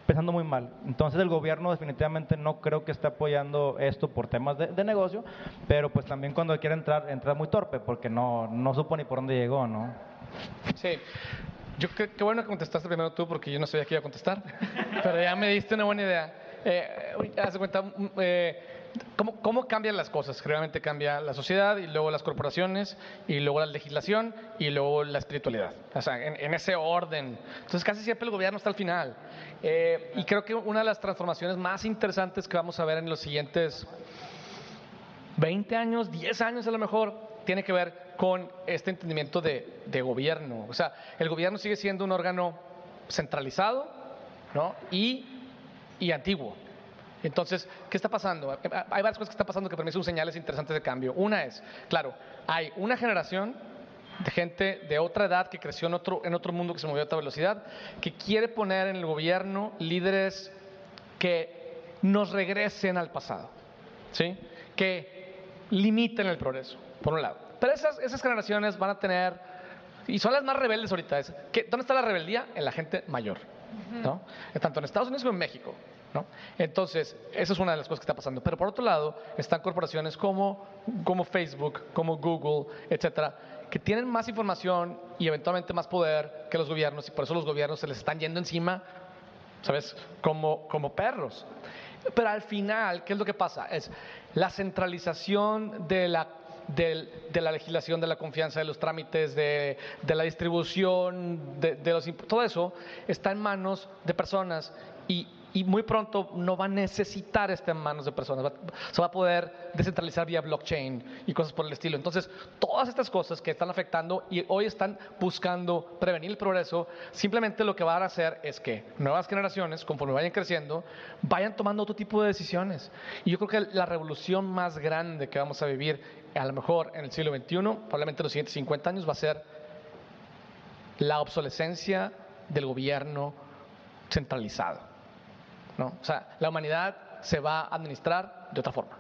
[0.07, 0.71] pensando muy mal.
[0.87, 5.25] Entonces el gobierno definitivamente no creo que esté apoyando esto por temas de, negocio,
[5.69, 9.19] pero pues también cuando quiere entrar, entra muy torpe porque no, no supo ni por
[9.19, 9.93] dónde llegó, ¿no?
[10.77, 10.99] Sí.
[11.79, 14.03] Yo qué, qué bueno que contestaste primero tú porque yo no sabía que iba a
[14.03, 14.43] contestar,
[15.03, 16.44] pero ya me diste una buena idea.
[16.65, 18.75] Eh, haz cuenta, mm, eh,
[19.17, 20.41] ¿Cómo, ¿Cómo, cambian las cosas?
[20.41, 22.97] Generalmente cambia la sociedad y luego las corporaciones
[23.27, 25.73] y luego la legislación y luego la espiritualidad.
[25.95, 27.37] O sea, en, ese orden.
[27.57, 29.17] Entonces casi siempre el gobierno está al final.
[29.63, 33.09] Eh, y creo que una de las transformaciones más interesantes que vamos a ver en
[33.09, 33.87] los siguientes
[35.39, 40.03] 20 años, 10 años a lo mejor, tiene que ver con este entendimiento de, de
[40.03, 40.67] gobierno.
[40.69, 42.57] O sea, el gobierno sigue siendo un órgano
[43.09, 43.89] centralizado
[44.55, 44.75] ¿no?
[44.91, 45.34] y,
[45.99, 46.57] y antiguo.
[47.23, 48.51] Entonces, ¿qué está pasando?
[48.51, 51.15] Hay varias cosas que están pasando que para mí son señales interesantes de cambio.
[51.15, 52.15] Una es, claro,
[52.47, 53.57] hay una generación
[54.19, 57.03] de gente de otra edad que creció en otro, en otro mundo que se movió
[57.03, 57.65] a otra velocidad,
[58.01, 60.53] que quiere poner en el gobierno líderes
[61.19, 63.49] que nos regresen al pasado,
[64.13, 64.37] ¿sí?
[64.77, 67.39] que limiten el progreso, por un lado.
[67.59, 69.35] Pero esas, esas generaciones van a tener
[70.07, 71.19] y son las más rebeldes ahorita.
[71.19, 72.47] Es, ¿qué, ¿Dónde está la rebeldía?
[72.55, 73.39] En la gente mayor,
[74.03, 74.21] ¿no?
[74.61, 75.75] Tanto en Estados Unidos como en México.
[76.13, 76.27] ¿No?
[76.57, 78.41] Entonces, eso es una de las cosas que está pasando.
[78.41, 80.65] Pero por otro lado, están corporaciones como,
[81.03, 83.35] como Facebook, como Google, etcétera,
[83.69, 87.45] que tienen más información y eventualmente más poder que los gobiernos, y por eso los
[87.45, 88.81] gobiernos se les están yendo encima,
[89.63, 89.97] ¿sabes?
[90.21, 91.45] Como, como perros.
[92.15, 93.67] Pero al final, ¿qué es lo que pasa?
[93.67, 93.91] Es
[94.35, 96.29] la centralización de la
[96.69, 102.05] de, la legislación, de la confianza, de los trámites, de, la distribución, de, de los
[102.27, 102.73] todo eso
[103.09, 104.73] está en manos de personas
[105.09, 105.27] y,
[105.65, 108.53] muy pronto no va a necesitar estar en manos de personas,
[108.91, 111.97] se va a poder descentralizar vía blockchain y cosas por el estilo.
[111.97, 117.63] Entonces, todas estas cosas que están afectando y hoy están buscando prevenir el progreso, simplemente
[117.63, 120.83] lo que van a hacer es que nuevas generaciones, conforme vayan creciendo,
[121.23, 122.91] vayan tomando otro tipo de decisiones.
[123.25, 126.01] Y yo creo que la revolución más grande que vamos a vivir,
[126.35, 129.17] a lo mejor en el siglo XXI, probablemente en los siguientes 50 años, va a
[129.17, 129.43] ser
[130.99, 132.13] la obsolescencia
[132.49, 133.35] del gobierno
[134.11, 134.81] centralizado.
[135.79, 135.87] ¿no?
[136.01, 138.97] O sea, la humanidad se va a administrar de otra forma.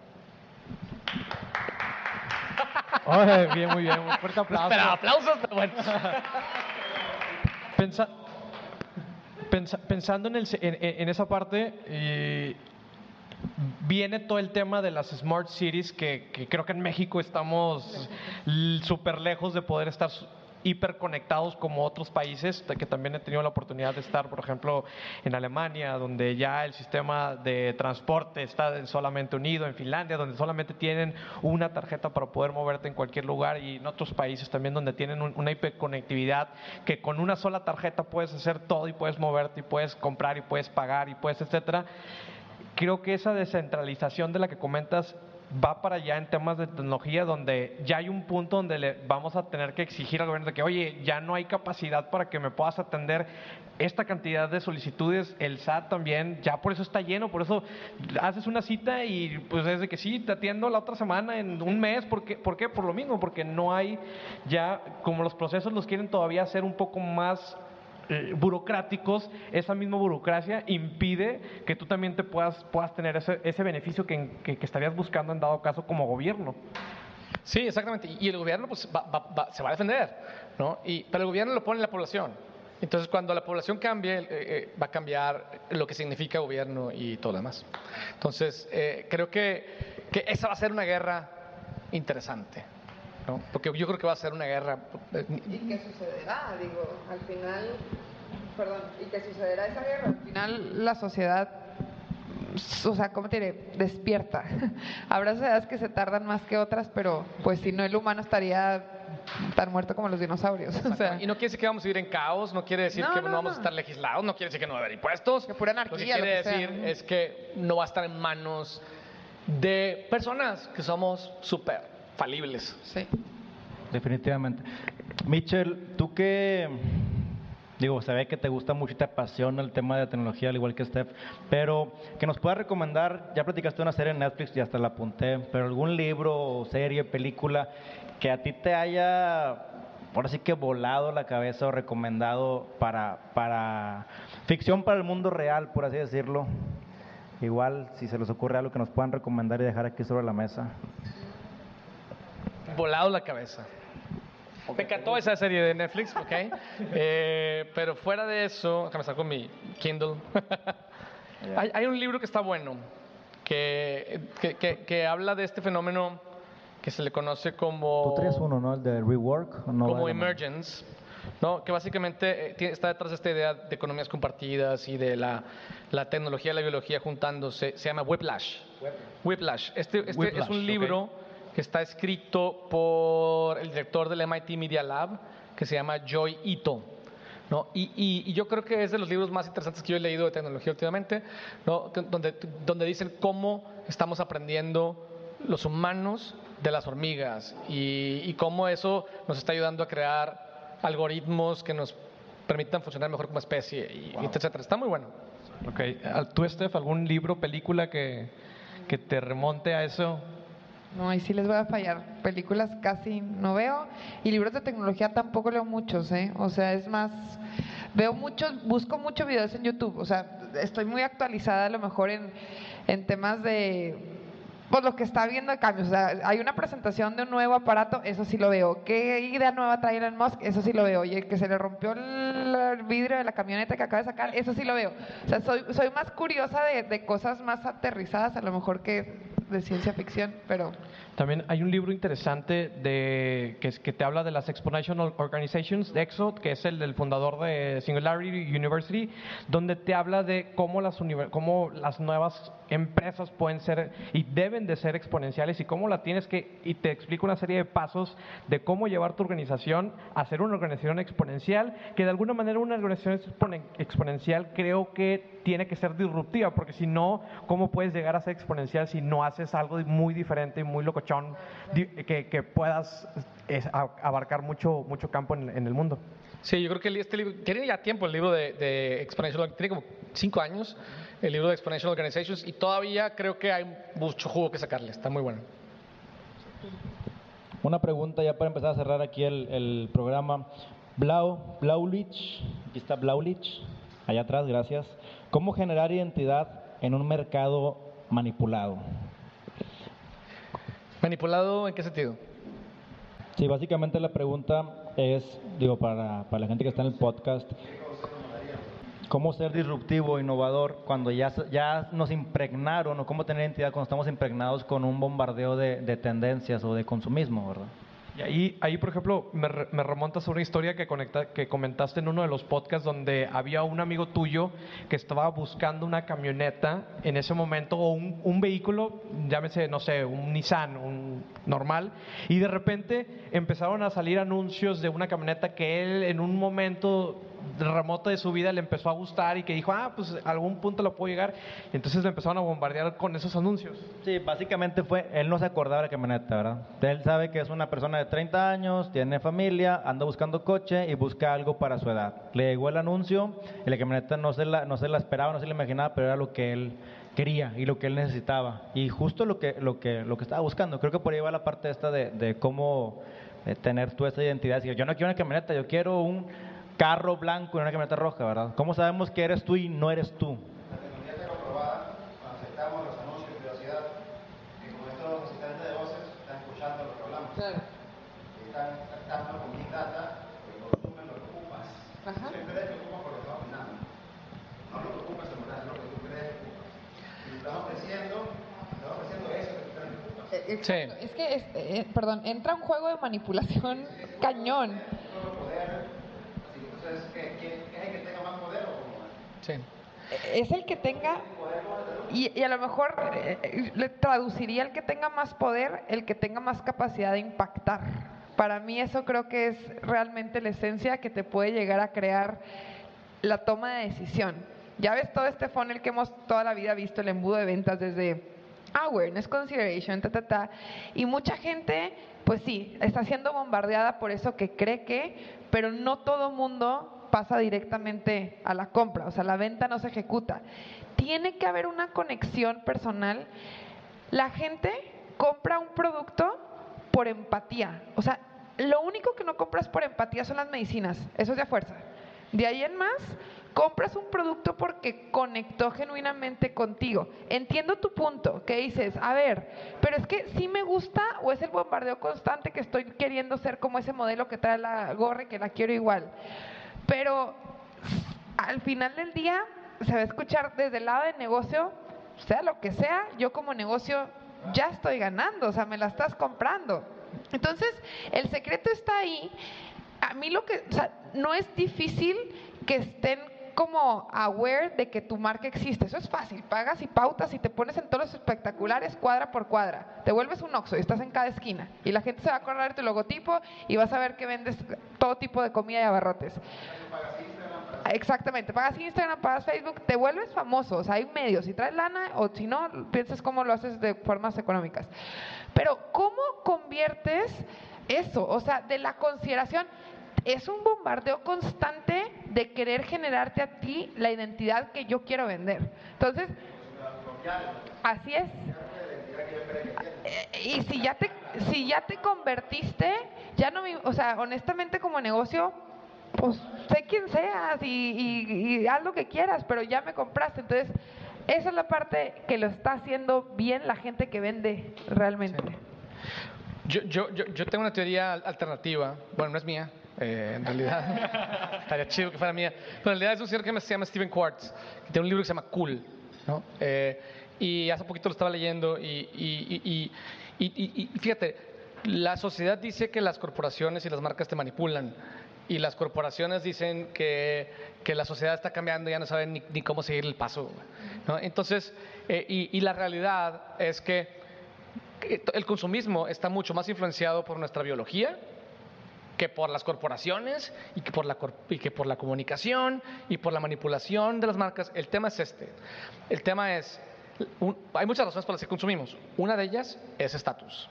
[3.55, 4.69] bien, muy bien, un fuerte aplauso.
[4.69, 5.73] Espera, aplausos, pero bueno.
[9.89, 12.57] pensando en, el, en, esa parte, eh,
[13.87, 18.09] viene todo el tema de las smart cities que, creo que en México estamos
[18.83, 20.11] súper lejos de poder estar
[20.65, 24.85] hiperconectados como otros países, que también he tenido la oportunidad de estar, por ejemplo,
[25.23, 30.73] en Alemania, donde ya el sistema de transporte está solamente unido, en Finlandia, donde solamente
[30.73, 34.95] tienen una tarjeta para poder moverte en cualquier lugar, y en otros países también donde
[34.95, 36.49] tienen una hiperconectividad,
[36.87, 40.41] que con una sola tarjeta puedes hacer todo y puedes moverte y puedes comprar y
[40.41, 41.85] puedes pagar y puedes, etcétera.
[42.75, 45.15] Creo que esa descentralización de la que comentas
[45.63, 49.37] va para allá en temas de tecnología donde ya hay un punto donde le vamos
[49.37, 52.41] a tener que exigir al gobierno de que, oye, ya no hay capacidad para que
[52.41, 53.27] me puedas atender
[53.79, 57.63] esta cantidad de solicitudes, el SAT también, ya por eso está lleno, por eso
[58.21, 61.61] haces una cita y pues es de que sí, te atiendo la otra semana, en
[61.61, 62.37] un mes, ¿por qué?
[62.37, 62.69] ¿Por qué?
[62.69, 63.99] Por lo mismo, porque no hay
[64.47, 67.57] ya, como los procesos los quieren todavía hacer un poco más
[68.09, 73.63] eh, burocráticos, esa misma burocracia impide que tú también te puedas, puedas tener ese, ese
[73.63, 76.55] beneficio que, que, estarías buscando en dado caso como gobierno.
[77.43, 78.09] Sí, exactamente.
[78.21, 80.15] Y el gobierno pues, se va a defender,
[80.59, 80.79] ¿no?
[80.85, 82.33] Y, pero el gobierno lo pone en la población.
[82.81, 87.17] Entonces, cuando la población cambie, eh, eh, va a cambiar lo que significa gobierno y
[87.17, 87.65] todo lo demás.
[88.15, 88.69] Entonces,
[89.09, 91.31] creo que, que esa va a ser una guerra
[91.93, 92.74] interesante.
[93.27, 93.41] ¿No?
[93.53, 94.79] Porque yo creo que va a ser una guerra.
[95.13, 96.57] ¿Y qué sucederá?
[96.61, 97.71] Digo, al final,
[98.57, 100.09] perdón, ¿y qué sucederá esa guerra?
[100.09, 101.49] Al final la sociedad,
[102.85, 103.73] o sea, ¿cómo te diré?
[103.77, 104.45] Despierta.
[105.09, 108.85] Habrá sociedades que se tardan más que otras, pero pues si no el humano estaría
[109.55, 110.75] tan muerto como los dinosaurios.
[110.85, 113.05] O sea, y no quiere decir que vamos a vivir en caos, no quiere decir
[113.15, 115.47] que no, vamos a estar legislados, no quiere decir que no va a haber impuestos.
[115.47, 115.93] Que pura anarquía.
[115.93, 118.83] Lo que quiere decir es que no va a estar en manos
[119.47, 122.77] de personas que somos súper falibles.
[122.85, 123.07] Sí.
[123.93, 124.63] Definitivamente.
[125.25, 126.69] Mitchell, tú que,
[127.79, 130.57] digo, se ve que te gusta mucho y te apasiona el tema de tecnología, al
[130.57, 131.09] igual que Steph,
[131.49, 135.39] pero que nos puedas recomendar, ya platicaste una serie en Netflix y hasta la apunté,
[135.53, 137.69] pero algún libro, serie, película
[138.19, 139.51] que a ti te haya,
[140.15, 144.07] ahora sí que volado la cabeza o recomendado para, para
[144.47, 146.47] ficción para el mundo real, por así decirlo.
[147.41, 150.33] Igual, si se les ocurre algo que nos puedan recomendar y dejar aquí sobre la
[150.33, 150.71] mesa
[152.77, 153.67] volado la cabeza.
[154.77, 156.33] Me encantó esa serie de Netflix, ¿ok?
[156.95, 160.15] Eh, pero fuera de eso, déjame estar con mi Kindle.
[161.57, 162.77] hay, un libro que está bueno,
[163.45, 166.21] que, que, que, habla de este fenómeno
[166.81, 168.15] que se le conoce como...
[168.15, 168.75] Tú traes uno, ¿no?
[168.75, 169.65] El de Rework.
[169.65, 170.85] como Emergence.
[171.41, 171.65] ¿no?
[171.65, 175.43] que básicamente eh, está detrás de esta idea de economías compartidas y de la,
[175.91, 178.59] la tecnología y la biología juntándose, se llama Whiplash.
[179.25, 179.71] Whiplash.
[179.75, 181.24] Este, este es un libro
[181.55, 185.19] que está escrito por el director del MIT Media Lab,
[185.57, 186.83] que se llama Joy Ito.
[187.51, 187.69] ¿no?
[187.75, 187.91] Y,
[188.27, 190.31] y, yo creo que es de los libros más interesantes que yo he leído de
[190.31, 191.23] tecnología últimamente,
[191.67, 191.93] ¿no?
[192.11, 195.09] donde, donde dicen cómo estamos aprendiendo
[195.47, 201.63] los humanos de las hormigas y, y, cómo eso nos está ayudando a crear algoritmos
[201.63, 201.95] que nos
[202.47, 204.61] permitan funcionar mejor como especie, y, etcétera.
[204.61, 205.07] Está muy bueno.
[205.69, 205.81] Ok.
[206.35, 208.29] ¿Tú, Steph, algún libro, película que,
[208.89, 210.19] que te remonte a eso?
[210.97, 212.03] No, ahí sí les voy a fallar.
[212.23, 213.87] Películas casi no veo
[214.23, 216.33] y libros de tecnología tampoco leo muchos, ¿eh?
[216.37, 217.11] O sea, es más,
[217.95, 219.99] veo muchos, busco muchos videos en YouTube.
[219.99, 220.27] O sea,
[220.61, 222.31] estoy muy actualizada a lo mejor en,
[222.87, 224.15] en temas de
[224.71, 225.89] pues lo que está viendo de cambios.
[225.89, 228.85] O sea, hay una presentación de un nuevo aparato, eso sí lo veo.
[228.85, 230.43] ¿Qué idea nueva trae Elon Musk?
[230.43, 231.01] Eso sí lo veo.
[231.01, 234.55] Oye, que se le rompió el vidrio de la camioneta que acaba de sacar, eso
[234.55, 234.93] sí lo veo.
[235.27, 239.34] O sea, soy, soy más curiosa de, de cosas más aterrizadas a lo mejor que
[239.55, 240.73] de ciencia ficción, pero...
[241.15, 246.03] También hay un libro interesante de, que, que te habla de las Exponential Organizations de
[246.03, 249.09] EXO, que es el del fundador de Singularity University,
[249.49, 250.99] donde te habla de cómo las,
[251.31, 256.27] cómo las nuevas empresas pueden ser y deben de ser exponenciales y cómo la tienes
[256.27, 258.17] que, y te explica una serie de pasos
[258.49, 262.75] de cómo llevar tu organización a ser una organización exponencial, que de alguna manera una
[262.75, 263.21] organización
[263.79, 268.33] exponencial creo que tiene que ser disruptiva, porque si no, ¿cómo puedes llegar a ser
[268.33, 271.37] exponencial si no haces algo muy diferente y muy locochón
[271.75, 273.09] que, que puedas
[274.03, 275.99] abarcar mucho, mucho campo en, el mundo?
[276.43, 279.69] Sí, yo creo que este libro, tiene ya tiempo el libro de, de Exponential, tiene
[279.69, 280.77] como cinco años
[281.23, 285.11] el libro de Exponential Organizations y todavía creo que hay mucho jugo que sacarle, está
[285.11, 285.41] muy bueno.
[287.63, 290.47] Una pregunta ya para empezar a cerrar aquí el, el programa.
[290.97, 293.63] Blau, Blaulich, aquí está Blaulich,
[294.07, 294.87] allá atrás, gracias.
[295.31, 297.79] ¿Cómo generar identidad en un mercado
[298.11, 298.79] manipulado?
[301.03, 302.17] ¿Manipulado en qué sentido?
[303.37, 305.25] Sí, básicamente la pregunta es,
[305.59, 307.51] digo, para, para la gente que está en el podcast,
[309.15, 314.09] ¿cómo ser disruptivo, innovador, cuando ya, ya nos impregnaron, o cómo tener identidad cuando estamos
[314.09, 317.67] impregnados con un bombardeo de, de tendencias o de consumismo, verdad?
[318.19, 322.01] Y ahí, ahí por ejemplo, me, me remontas a una historia que, conecta, que comentaste
[322.01, 324.51] en uno de los podcasts donde había un amigo tuyo
[324.89, 330.05] que estaba buscando una camioneta en ese momento o un, un vehículo, llámese, no sé,
[330.05, 331.93] un Nissan, un normal,
[332.29, 337.21] y de repente empezaron a salir anuncios de una camioneta que él en un momento
[337.59, 340.83] remoto de su vida le empezó a gustar y que dijo, ah, pues algún punto
[340.83, 341.35] lo puedo llegar.
[341.73, 343.79] Entonces le empezaron a bombardear con esos anuncios.
[344.05, 346.59] Sí, básicamente fue, él no se acordaba de la camioneta, ¿verdad?
[346.81, 350.95] Él sabe que es una persona de 30 años, tiene familia, anda buscando coche y
[350.95, 352.15] busca algo para su edad.
[352.33, 353.33] Le llegó el anuncio
[353.67, 356.09] y la camioneta no se la, no se la esperaba, no se la imaginaba, pero
[356.09, 356.73] era lo que él
[357.15, 358.63] quería y lo que él necesitaba.
[358.75, 360.81] Y justo lo que, lo que, lo que estaba buscando.
[360.81, 363.03] Creo que por ahí va la parte esta de, de cómo
[363.47, 364.63] eh, tener tú esa identidad.
[364.63, 366.27] Yo no quiero una camioneta, yo quiero un
[366.77, 368.55] carro blanco y una camioneta roja, ¿verdad?
[368.57, 370.39] ¿Cómo sabemos que eres tú y no eres tú?
[370.71, 371.95] La tecnología está comprobada,
[372.35, 373.83] aceptamos los anuncios de privacidad,
[374.63, 377.31] que con estos asistentes de voces están escuchando lo que hablamos.
[377.35, 377.57] Claro.
[378.47, 380.03] Están captando con Big Data,
[380.51, 381.67] el consumen lo que ocupas.
[382.07, 382.27] Ajá.
[382.31, 383.73] Tú crees que ocupas por lo que estás opinando.
[384.71, 386.71] No lo que ocupas en verdad, es lo que tú crees que ocupas.
[387.23, 388.17] Y lo estás ofreciendo,
[388.75, 390.27] estás ofreciendo eso que tú crees que ocupas.
[390.67, 390.79] Sí.
[391.07, 393.87] Es que, es, eh, perdón, entra un juego de manipulación
[394.21, 394.83] cañón.
[400.33, 401.17] Es el que tenga,
[402.13, 406.41] y, a lo mejor eh, le traduciría el que tenga más poder, el que tenga
[406.41, 407.81] más capacidad de impactar.
[408.37, 412.39] Para mí eso creo que es realmente la esencia que te puede llegar a crear
[413.23, 414.35] la toma de decisión.
[414.79, 417.79] Ya ves todo este funnel que hemos toda la vida visto, el embudo de ventas
[417.79, 418.23] desde
[418.73, 420.51] awareness, consideration, ta, ta, ta.
[420.95, 425.17] Y mucha gente, pues sí, está siendo bombardeada por eso que cree que,
[425.51, 429.87] pero no todo mundo pasa directamente a la compra, o sea, la venta no se
[429.87, 430.41] ejecuta.
[430.97, 433.29] Tiene que haber una conexión personal.
[434.11, 434.73] La gente
[435.17, 436.37] compra un producto
[436.91, 438.19] por empatía, o sea,
[438.59, 441.77] lo único que no compras por empatía son las medicinas, eso es de fuerza.
[442.33, 442.97] De ahí en más,
[443.53, 447.09] compras un producto porque conectó genuinamente contigo.
[447.29, 451.41] Entiendo tu punto, que dices, a ver, pero es que sí me gusta o es
[451.43, 455.27] el bombardeo constante que estoy queriendo ser como ese modelo que trae la gorra y
[455.27, 456.11] que la quiero igual.
[456.87, 457.35] Pero
[458.37, 459.43] al final del día
[459.81, 461.73] se va a escuchar desde el lado de negocio,
[462.27, 464.09] sea lo que sea, yo como negocio
[464.53, 466.85] ya estoy ganando, o sea, me la estás comprando.
[467.33, 467.71] Entonces,
[468.13, 469.31] el secreto está ahí.
[470.01, 472.17] A mí lo que, o sea, no es difícil
[472.67, 473.21] que estén
[473.55, 475.87] como aware de que tu marca existe.
[475.87, 476.43] Eso es fácil.
[476.43, 480.03] Pagas y pautas y te pones en todos los espectaculares cuadra por cuadra.
[480.05, 481.69] Te vuelves un Oxxo y estás en cada esquina.
[481.85, 484.27] Y la gente se va a acordar de tu logotipo y vas a ver que
[484.27, 484.57] vendes
[484.99, 486.35] todo tipo de comida y abarrotes.
[487.93, 492.13] Exactamente, pagas Instagram, pagas Facebook, te vuelves famoso, o sea, hay medios, si traes lana
[492.15, 494.87] o si no, piensas cómo lo haces de formas económicas.
[495.53, 497.31] Pero ¿cómo conviertes
[497.89, 498.27] eso?
[498.27, 499.67] O sea, de la consideración,
[500.25, 505.61] es un bombardeo constante de querer generarte a ti la identidad que yo quiero vender.
[505.93, 506.29] Entonces,
[507.83, 508.29] así es.
[510.45, 511.11] Y si ya te
[511.51, 512.93] si ya te convertiste,
[513.37, 515.53] ya no, o sea, honestamente como negocio,
[516.17, 520.43] pues sé quién seas y, y haz lo que quieras, pero ya me compraste.
[520.43, 520.69] Entonces,
[521.27, 525.57] esa es la parte que lo está haciendo bien la gente que vende realmente.
[526.67, 531.59] Yo, yo, yo, yo tengo una teoría alternativa, bueno, no es mía, eh, en realidad.
[531.63, 532.53] Estaría chido que fuera mía.
[532.83, 534.53] Pero en realidad es un señor que se llama Steven Quartz,
[534.87, 535.81] que tiene un libro que se llama Cool.
[536.27, 536.43] ¿no?
[536.61, 537.01] Eh,
[537.39, 539.91] y hace poquito lo estaba leyendo y, y,
[540.39, 541.37] y, y, fíjate,
[541.85, 544.95] la sociedad dice que las corporaciones y las marcas te manipulan.
[545.47, 549.43] Y las corporaciones dicen que, que la sociedad está cambiando y ya no saben ni,
[549.53, 550.51] ni cómo seguir el paso.
[551.07, 551.19] ¿no?
[551.19, 551.75] Entonces,
[552.09, 554.09] eh, y, la realidad es que
[555.35, 558.19] el consumismo está mucho más influenciado por nuestra biología
[559.17, 561.17] que por las corporaciones y que por la,
[561.49, 564.71] y que por la comunicación y por la manipulación de las marcas.
[564.75, 565.49] El tema es este.
[566.09, 566.81] El tema es,
[567.73, 568.97] hay muchas razones por las que consumimos.
[569.17, 570.69] Una de ellas es estatus.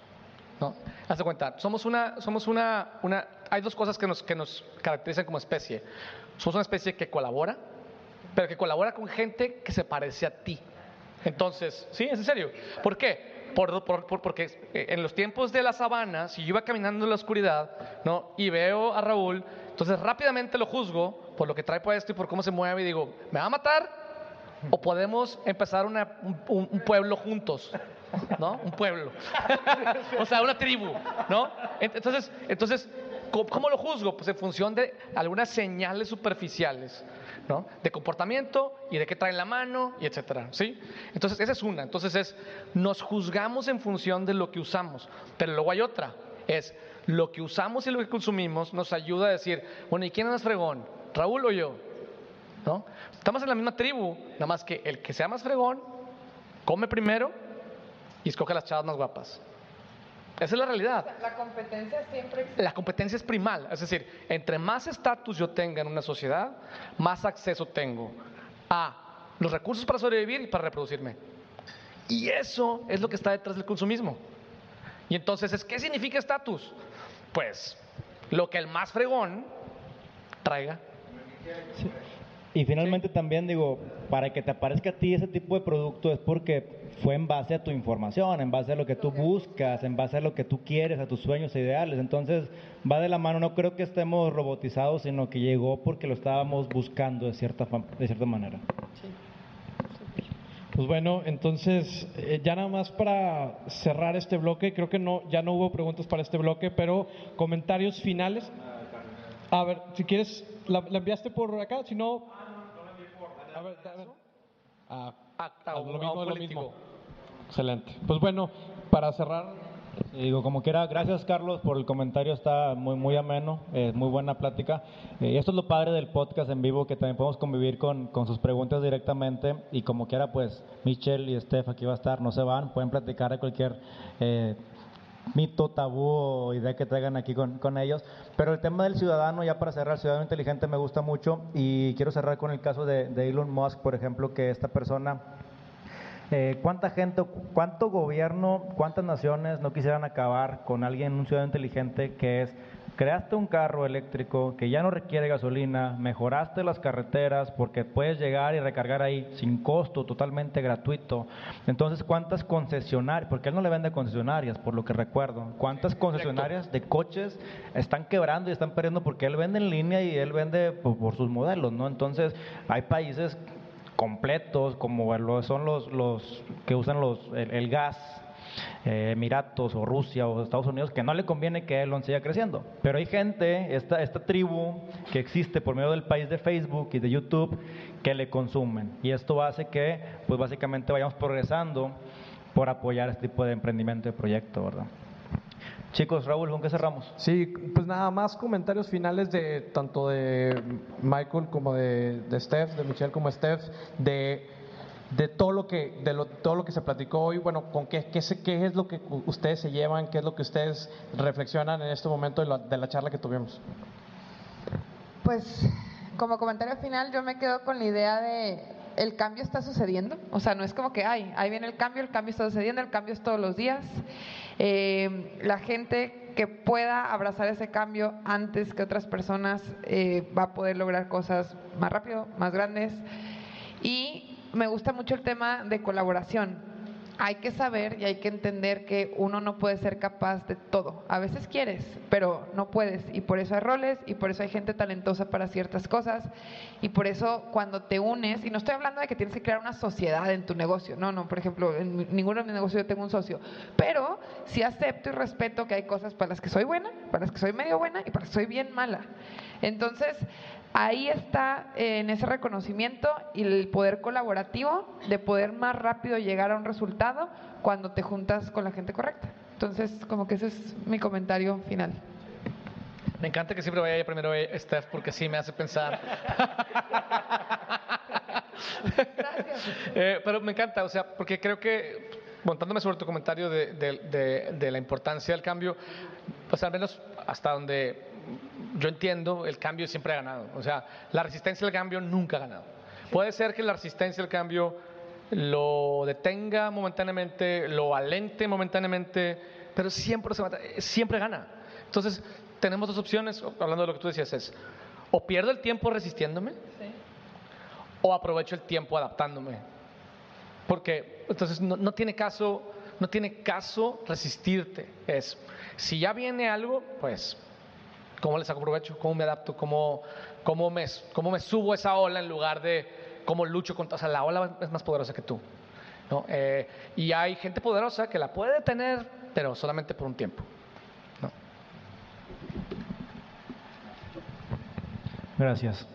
[0.60, 0.76] ¿no?
[1.08, 4.64] Haz de cuenta, somos una, somos una, una, hay dos cosas que nos, que nos
[4.82, 5.84] caracterizan como especie.
[6.38, 7.58] Somos una especie que colabora,
[8.36, 10.60] pero que colabora con gente que se parece a ti.
[11.26, 12.52] Entonces, sí, es en serio.
[12.82, 13.33] ¿Por qué?
[13.54, 13.84] Por,
[14.22, 17.72] porque eh, en los tiempos de la sabana, si yo iba caminando en la oscuridad,
[18.04, 18.32] ¿no?
[18.38, 22.28] Y veo a Raúl, entonces rápidamente lo juzgo por lo que trae puesto y por
[22.28, 23.90] cómo se mueve y digo, ¿me va a matar?
[24.70, 27.72] ¿O podemos empezar una, un, pueblo juntos?
[28.38, 28.60] ¿No?
[28.64, 29.12] Un pueblo.
[30.20, 30.94] o sea, una tribu,
[31.30, 31.50] ¿no?
[31.80, 32.88] Entonces, entonces
[33.32, 34.16] ¿cómo lo juzgo?
[34.16, 37.04] Pues en función de algunas señales superficiales.
[37.84, 40.80] De comportamiento y de qué traen la mano y etcétera, ¿sí?
[41.14, 41.84] Entonces, esa es una.
[41.84, 42.36] Entonces es,
[42.74, 45.10] nos juzgamos en función de lo que usamos.
[45.38, 46.14] Pero luego hay otra,
[46.48, 46.74] es
[47.06, 50.34] lo que usamos y lo que consumimos nos ayuda a decir, bueno, ¿y quién es
[50.34, 50.86] más fregón?
[51.14, 51.76] ¿Raúl o yo?
[52.66, 52.86] ¿No?
[53.12, 55.82] Estamos en la misma tribu, nada más que el que sea más fregón
[56.66, 57.32] come primero
[58.24, 59.42] y escoge las chavas más guapas.
[60.40, 61.06] Esa es la realidad.
[61.22, 62.64] La competencia siempre existe.
[62.64, 63.68] La competencia es primal.
[63.72, 66.52] Es decir, entre más estatus yo tenga en una sociedad,
[66.98, 68.12] más acceso tengo
[68.70, 71.16] a los recursos para sobrevivir y para reproducirme.
[72.08, 74.18] Y eso es lo que está detrás del consumismo.
[75.10, 76.74] Y entonces, ¿qué significa estatus?
[77.32, 77.78] Pues
[78.32, 79.46] lo que el más fregón
[80.42, 80.80] traiga.
[82.56, 83.80] Y finalmente también digo,
[84.10, 87.56] para que te aparezca a ti ese tipo de producto es porque fue en base
[87.56, 90.44] a tu información, en base a lo que tú buscas, en base a lo que
[90.44, 92.00] tú quieres, a tus sueños e ideales.
[92.00, 92.50] Entonces
[92.90, 96.70] va de la mano, no creo que estemos robotizados, sino que llegó porque lo estábamos
[96.70, 98.60] buscando de cierta, de cierta manera.
[100.76, 105.44] Pues bueno, entonces eh, ya nada más para cerrar este bloque, creo que no, ya
[105.44, 108.52] no hubo preguntas para este bloque, pero comentarios finales.
[109.52, 111.84] A ver, si quieres, ¿la, enviaste por acá?
[111.84, 112.24] Si no...
[113.56, 114.08] A ver, a ver.
[114.90, 115.14] Ah,
[115.76, 116.74] lo mismo, lo mismo.
[117.48, 117.96] Excelente.
[118.08, 118.50] Pues bueno,
[118.90, 119.54] para cerrar.
[120.14, 124.36] digo, como quiera, gracias Carlos por el comentario, está muy muy ameno, es muy buena
[124.38, 124.84] plática.
[125.20, 128.08] Eh, y esto es lo padre del podcast en vivo, que también podemos convivir con,
[128.08, 129.56] con sus preguntas directamente.
[129.72, 132.90] Y como quiera, pues Michelle y Steph aquí va a estar, no se van, pueden
[132.90, 133.80] platicar de cualquier
[134.20, 134.56] eh,
[135.34, 138.04] mito, tabú o idea que traigan aquí con, con, ellos.
[138.36, 142.12] Pero el tema del ciudadano, ya para cerrar, ciudadano inteligente me gusta mucho y quiero
[142.12, 145.22] cerrar con el caso de, de Elon Musk, por ejemplo, que esta persona,
[146.32, 152.16] eh, ¿cuánta gente, cuánto gobierno, cuántas naciones no quisieran acabar con alguien, un ciudadano inteligente
[152.16, 152.56] que es
[152.96, 158.56] creaste un carro eléctrico que ya no requiere gasolina, mejoraste las carreteras porque puedes llegar
[158.56, 161.28] y recargar ahí sin costo, totalmente gratuito.
[161.68, 163.30] Entonces, ¿cuántas concesionarias?
[163.30, 165.54] Porque él no le vende concesionarias, por lo que recuerdo.
[165.58, 167.40] ¿Cuántas concesionarias de coches
[167.74, 171.30] están quebrando y están perdiendo porque él vende en línea y él vende por, sus
[171.30, 171.88] modelos, ¿no?
[171.88, 172.36] Entonces,
[172.68, 173.38] hay países
[173.96, 175.14] completos como
[175.44, 178.23] son los, los que usan los, el gas eh,
[178.86, 182.64] Emiratos o Rusia o Estados Unidos, que no le conviene que Elon siga creciendo.
[182.82, 184.82] Pero hay gente, esta, esta tribu
[185.12, 187.58] que existe por medio del país de Facebook y de YouTube,
[188.02, 188.92] que le consumen.
[189.02, 191.92] Y esto hace que, pues básicamente vayamos progresando
[192.54, 194.86] por apoyar este tipo de emprendimiento, de proyecto, ¿verdad?
[195.94, 197.14] Chicos, Raúl, ¿con qué cerramos?
[197.18, 200.60] Sí, pues nada más comentarios finales de tanto de
[201.04, 203.62] Michael como de, de Steph, de Michelle como Steph,
[204.00, 204.44] de
[205.16, 208.06] de todo lo que de lo, todo lo que se platicó hoy, bueno, con qué,
[208.06, 211.90] qué, qué, es lo que ustedes se llevan, qué es lo que ustedes reflexionan en
[211.90, 213.60] este momento de la, de la charla que tuvimos.
[215.24, 215.66] Pues
[216.18, 218.64] como comentario final yo me quedo con la idea de
[218.96, 222.04] el cambio está sucediendo, o sea, no es como que, ay, ahí viene el cambio,
[222.04, 223.84] el cambio está sucediendo, el cambio es todos los días.
[224.60, 230.54] Eh, la gente que pueda abrazar ese cambio antes que otras personas eh, va a
[230.54, 232.94] poder lograr cosas más rápido, más grandes.
[233.82, 236.72] Y me gusta mucho el tema de colaboración.
[237.20, 241.04] hay que saber y hay que entender que uno no puede ser capaz de todo.
[241.08, 243.06] A veces quieres, pero no puedes.
[243.14, 246.24] Y por eso hay roles y por eso hay gente talentosa para ciertas cosas.
[246.82, 249.60] Y por eso cuando te unes, y no estoy hablando de que tienes que crear
[249.60, 252.88] una sociedad en tu negocio, no, no, por ejemplo, en ninguno de mis negocios yo
[252.88, 253.40] tengo un socio,
[253.76, 257.32] pero sí acepto y respeto que hay cosas para las que soy buena, para las
[257.32, 259.02] que soy medio buena y para las que soy bien mala.
[259.62, 260.18] Entonces,
[260.74, 266.52] ahí está eh, en ese reconocimiento y el poder colaborativo de poder más rápido llegar
[266.52, 267.30] a un resultado
[267.62, 269.30] cuando te juntas con la gente correcta.
[269.54, 271.94] Entonces, como que ese es mi comentario final.
[273.22, 276.00] Me encanta que siempre vaya primero eh, Steph porque sí me hace pensar.
[279.16, 279.54] Gracias.
[279.96, 282.10] Eh, pero me encanta, o sea, porque creo que,
[282.44, 285.76] montándome sobre tu comentario de, de la importancia del cambio,
[286.50, 288.13] pues al menos hasta donde
[288.78, 290.48] yo entiendo, el cambio siempre ha ganado.
[290.56, 292.64] O sea, la resistencia al cambio nunca ha ganado.
[293.12, 294.76] Puede ser que la resistencia al cambio
[295.32, 299.40] lo detenga momentáneamente, lo alente momentáneamente,
[299.76, 300.34] pero siempre,
[300.80, 301.48] siempre gana.
[301.86, 302.24] Entonces,
[302.60, 304.54] tenemos dos opciones, hablando de lo que tú decías, es
[305.12, 306.54] o pierdo el tiempo resistiéndome
[308.02, 309.60] o aprovecho el tiempo adaptándome.
[310.68, 312.64] Porque entonces no, no, tiene caso,
[313.00, 314.88] no tiene caso resistirte.
[315.06, 315.38] Es
[315.76, 317.38] si ya viene algo, pues
[318.24, 318.98] ¿Cómo les saco provecho?
[319.00, 319.54] ¿Cómo me adapto?
[319.58, 320.02] ¿Cómo,
[320.44, 322.88] cómo, me, ¿Cómo me subo a esa ola en lugar de
[323.26, 323.98] cómo lucho contra...
[323.98, 325.42] O sea, la ola es más poderosa que tú.
[326.10, 326.24] ¿no?
[326.30, 326.66] Eh,
[326.96, 330.42] y hay gente poderosa que la puede detener, pero solamente por un tiempo.
[331.22, 331.32] ¿no?
[335.38, 335.86] Gracias.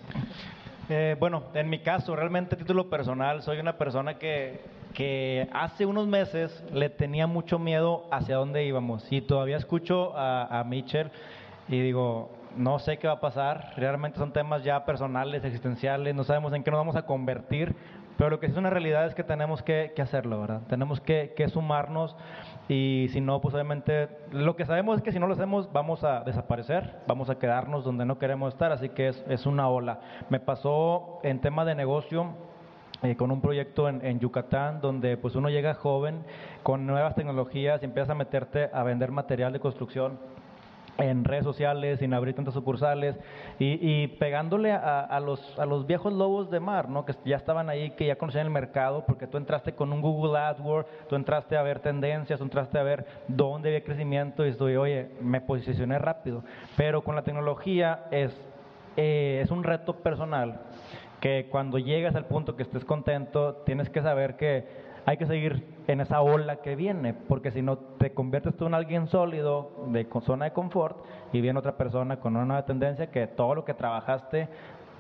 [0.91, 6.07] Eh, bueno, en mi caso, realmente título personal, soy una persona que, que hace unos
[6.07, 9.11] meses le tenía mucho miedo hacia dónde íbamos.
[9.11, 11.11] Y todavía escucho a, a Mitchell
[11.69, 16.25] y digo, no sé qué va a pasar, realmente son temas ya personales, existenciales, no
[16.25, 17.77] sabemos en qué nos vamos a convertir,
[18.17, 20.63] pero lo que es una realidad es que tenemos que, hacerlo, ¿verdad?
[20.69, 22.17] Tenemos que, sumarnos.
[22.69, 26.03] Y si no, pues obviamente lo que sabemos es que si no lo hacemos vamos
[26.03, 30.01] a desaparecer, vamos a quedarnos donde no queremos estar, así que es, una ola.
[30.31, 32.35] Me pasó en tema de negocio,
[33.05, 36.25] eh, con un proyecto en, en, Yucatán donde pues uno llega joven
[36.65, 40.19] con nuevas tecnologías y empieza a meterte a vender material de construcción
[40.99, 43.17] en redes sociales, sin abrir tantas sucursales
[43.59, 47.05] y, pegándole a, los, a los viejos lobos de mar, ¿no?
[47.05, 50.39] que ya estaban ahí, que ya conocían el mercado, porque tú entraste con un Google
[50.39, 55.11] AdWords, tú entraste a ver tendencias, entraste a ver dónde había crecimiento y estoy, oye,
[55.21, 56.43] me posicioné rápido.
[56.77, 58.37] Pero con la tecnología es,
[58.97, 60.61] eh, es un reto personal
[61.21, 65.65] que cuando llegas al punto que estés contento, tienes que saber que hay que seguir
[65.87, 70.07] en esa ola que viene, porque si no te conviertes tú en alguien sólido, de
[70.21, 70.99] zona de confort,
[71.33, 74.49] y viene otra persona con una nueva tendencia que todo lo que trabajaste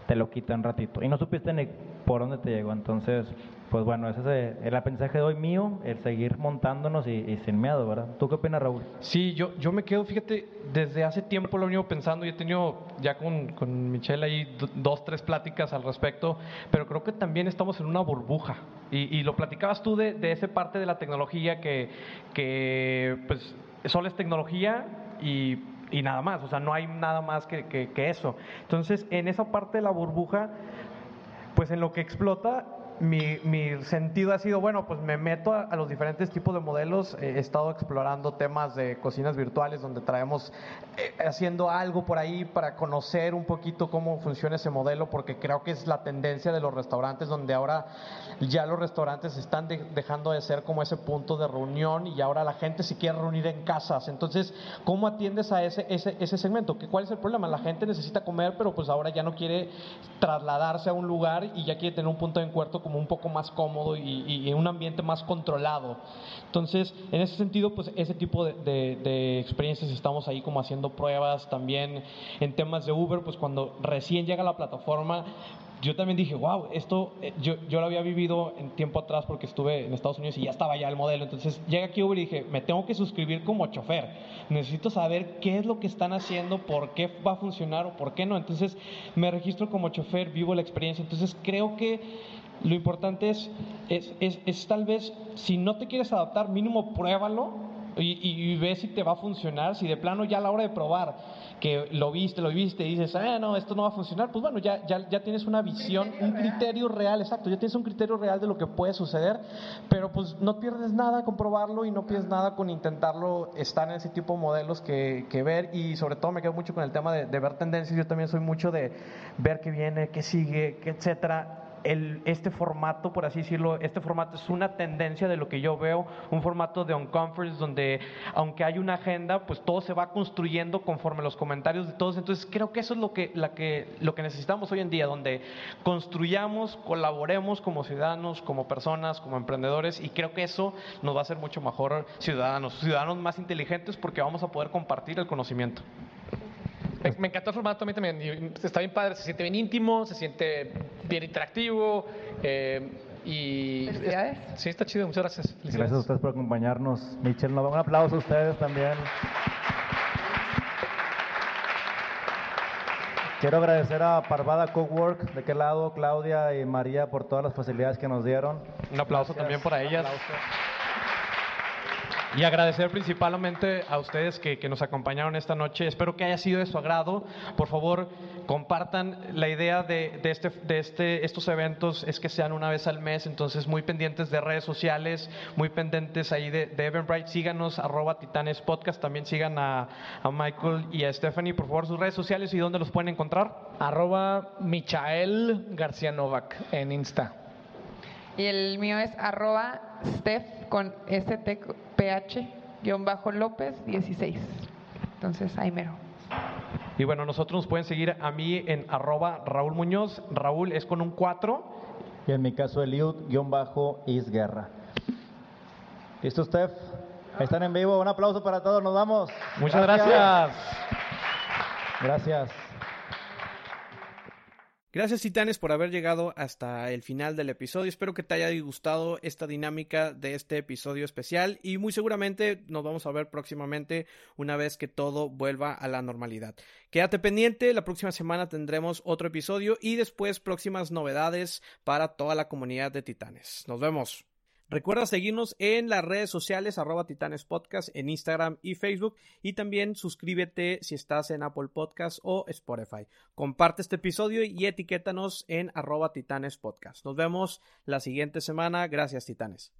[0.06, 1.02] te lo quita un ratito.
[1.02, 1.68] Y no supiste ni
[2.06, 2.72] por dónde te llegó.
[2.72, 3.26] Entonces,
[3.70, 7.86] pues bueno, ese es el aprendizaje de hoy mío, el seguir montándonos y, sin miedo,
[7.86, 8.06] ¿verdad?
[8.18, 8.80] ¿Tú qué opinas, Raúl?
[9.00, 12.32] Sí, yo, yo me quedo, fíjate, desde hace tiempo lo he venido pensando y he
[12.32, 16.38] tenido ya con, con Michelle ahí dos, tres pláticas al respecto,
[16.70, 18.56] pero creo que también estamos en una burbuja.
[18.90, 21.90] Y, lo platicabas tú de, de esa parte de la tecnología que,
[22.32, 24.86] que pues, solo es tecnología
[25.20, 25.58] y
[25.90, 28.36] y nada más, o sea, no hay nada más que, que, eso.
[28.62, 30.50] Entonces, en esa parte de la burbuja,
[31.54, 32.66] pues en lo que explota
[33.00, 37.16] mi, mi, sentido ha sido, bueno, pues me meto a, los diferentes tipos de modelos.
[37.20, 40.52] he estado explorando temas de cocinas virtuales donde traemos
[40.96, 45.62] eh, haciendo algo por ahí para conocer un poquito cómo funciona ese modelo, porque creo
[45.62, 47.86] que es la tendencia de los restaurantes donde ahora
[48.40, 52.54] ya los restaurantes están dejando de ser como ese punto de reunión y ahora la
[52.54, 54.08] gente se quiere reunir en casas.
[54.08, 54.52] Entonces,
[54.84, 56.76] ¿cómo atiendes a ese, ese, ese segmento?
[56.90, 57.48] ¿Cuál es el problema?
[57.48, 59.70] La gente necesita comer, pero pues ahora ya no quiere
[60.20, 63.28] trasladarse a un lugar y ya quiere tener un punto de encuentro como un poco
[63.28, 65.98] más cómodo y, en un ambiente más controlado.
[66.46, 72.02] Entonces, en ese sentido, pues ese tipo de, experiencias estamos ahí como haciendo pruebas también
[72.40, 75.26] en temas de Uber, pues cuando recién llega la plataforma,
[75.80, 79.46] yo también dije, wow, esto eh, yo, yo lo había vivido en tiempo atrás porque
[79.46, 81.24] estuve en Estados Unidos y ya estaba ya el modelo.
[81.24, 84.08] Entonces llega aquí Uber y dije, me tengo que suscribir como chofer.
[84.48, 88.14] Necesito saber qué es lo que están haciendo, por qué va a funcionar o por
[88.14, 88.36] qué no.
[88.36, 88.76] Entonces
[89.14, 91.02] me registro como chofer, vivo la experiencia.
[91.02, 92.00] Entonces creo que
[92.64, 93.50] lo importante es,
[93.88, 97.67] es, es, tal vez, si no te quieres adaptar, mínimo pruébalo
[97.98, 99.76] y, y, ve si te va a funcionar.
[99.76, 101.16] Si de plano ya a la hora de probar,
[101.60, 104.42] que lo viste, lo viste y dices, ah, no, esto no va a funcionar, pues
[104.42, 108.16] bueno, ya, ya, ya tienes una visión, un criterio real, exacto, ya tienes un criterio
[108.16, 109.40] real de lo que puede suceder,
[109.88, 113.96] pero pues no pierdes nada con probarlo y no pierdes nada con intentarlo estar en
[113.96, 116.92] ese tipo de modelos que, que ver y sobre todo me quedo mucho con el
[116.92, 118.92] tema de, de ver tendencias, yo también soy mucho de
[119.38, 124.36] ver qué viene, qué sigue, qué etcétera el, este formato, por así decirlo, este formato
[124.36, 128.00] es una tendencia de lo que yo veo, un formato de on-conference donde
[128.34, 132.18] aunque hay una agenda, pues todo se va construyendo conforme los comentarios de todos.
[132.18, 135.06] Entonces creo que eso es lo que, la que, lo que necesitamos hoy en día,
[135.06, 135.40] donde
[135.82, 141.22] construyamos, colaboremos como ciudadanos, como personas, como emprendedores y creo que eso nos va a
[141.22, 145.82] hacer mucho mejor ciudadanos, ciudadanos más inteligentes porque vamos a poder compartir el conocimiento.
[147.02, 148.52] Me, encantó el formato a mí también.
[148.62, 150.72] Está bien padre, se siente bien íntimo, se siente
[151.04, 152.06] bien interactivo.
[152.42, 152.88] Eh,
[153.24, 153.88] y
[154.56, 155.56] sí, está chido, muchas gracias.
[155.62, 157.00] Gracias a ustedes por acompañarnos.
[157.22, 158.94] Michelle, un aplauso a ustedes también.
[163.40, 167.96] Quiero agradecer a Parvada Cookwork, de qué lado, Claudia y María, por todas las facilidades
[167.96, 168.60] que nos dieron.
[168.92, 170.06] Un aplauso también por ellas.
[172.38, 175.88] Y agradecer principalmente a ustedes que, nos acompañaron esta noche.
[175.88, 177.24] Espero que haya sido de su agrado.
[177.56, 178.08] Por favor,
[178.46, 183.00] compartan la idea de, este, de este, estos eventos, es que sean una vez al
[183.00, 187.26] mes, entonces muy pendientes de redes sociales, muy pendientes ahí de, de Eventbrite.
[187.26, 189.02] Síganos, arroba Titanes Podcast.
[189.02, 189.88] También sigan a,
[190.22, 193.52] a, Michael y a Stephanie, por favor, sus redes sociales y dónde los pueden encontrar.
[193.80, 197.47] Arroba Michael García Novak en Insta.
[198.38, 199.82] Y el mío es arroba
[200.18, 204.38] Steph con STPH-López 16.
[205.14, 205.90] Entonces, ahí mero.
[206.96, 210.22] Y bueno, nosotros nos pueden seguir a mí en arroba Raúl Muñoz.
[210.30, 211.64] Raúl es con un 4.
[212.28, 214.68] Y en mi caso, Eliud-Isguerra.
[216.22, 216.70] ¿Listo, Steph?
[217.40, 218.00] Están en vivo.
[218.00, 218.80] Un aplauso para todos.
[218.82, 219.30] Nos vamos.
[219.58, 220.50] Muchas gracias.
[222.00, 222.67] Gracias.
[224.98, 227.88] Gracias Titanes por haber llegado hasta el final del episodio.
[227.88, 232.82] Espero que te haya gustado esta dinámica de este episodio especial y muy seguramente nos
[232.82, 236.56] vamos a ver próximamente una vez que todo vuelva a la normalidad.
[236.90, 242.48] Quédate pendiente, la próxima semana tendremos otro episodio y después próximas novedades para toda la
[242.48, 243.66] comunidad de Titanes.
[243.68, 244.27] Nos vemos.
[244.70, 249.94] Recuerda seguirnos en las redes sociales arroba Titanes Podcast en Instagram y Facebook y también
[249.94, 253.06] suscríbete si estás en Apple Podcast o Spotify.
[253.34, 257.02] Comparte este episodio y etiquétanos en arroba Titanes Podcast.
[257.06, 258.86] Nos vemos la siguiente semana.
[258.88, 259.72] Gracias Titanes.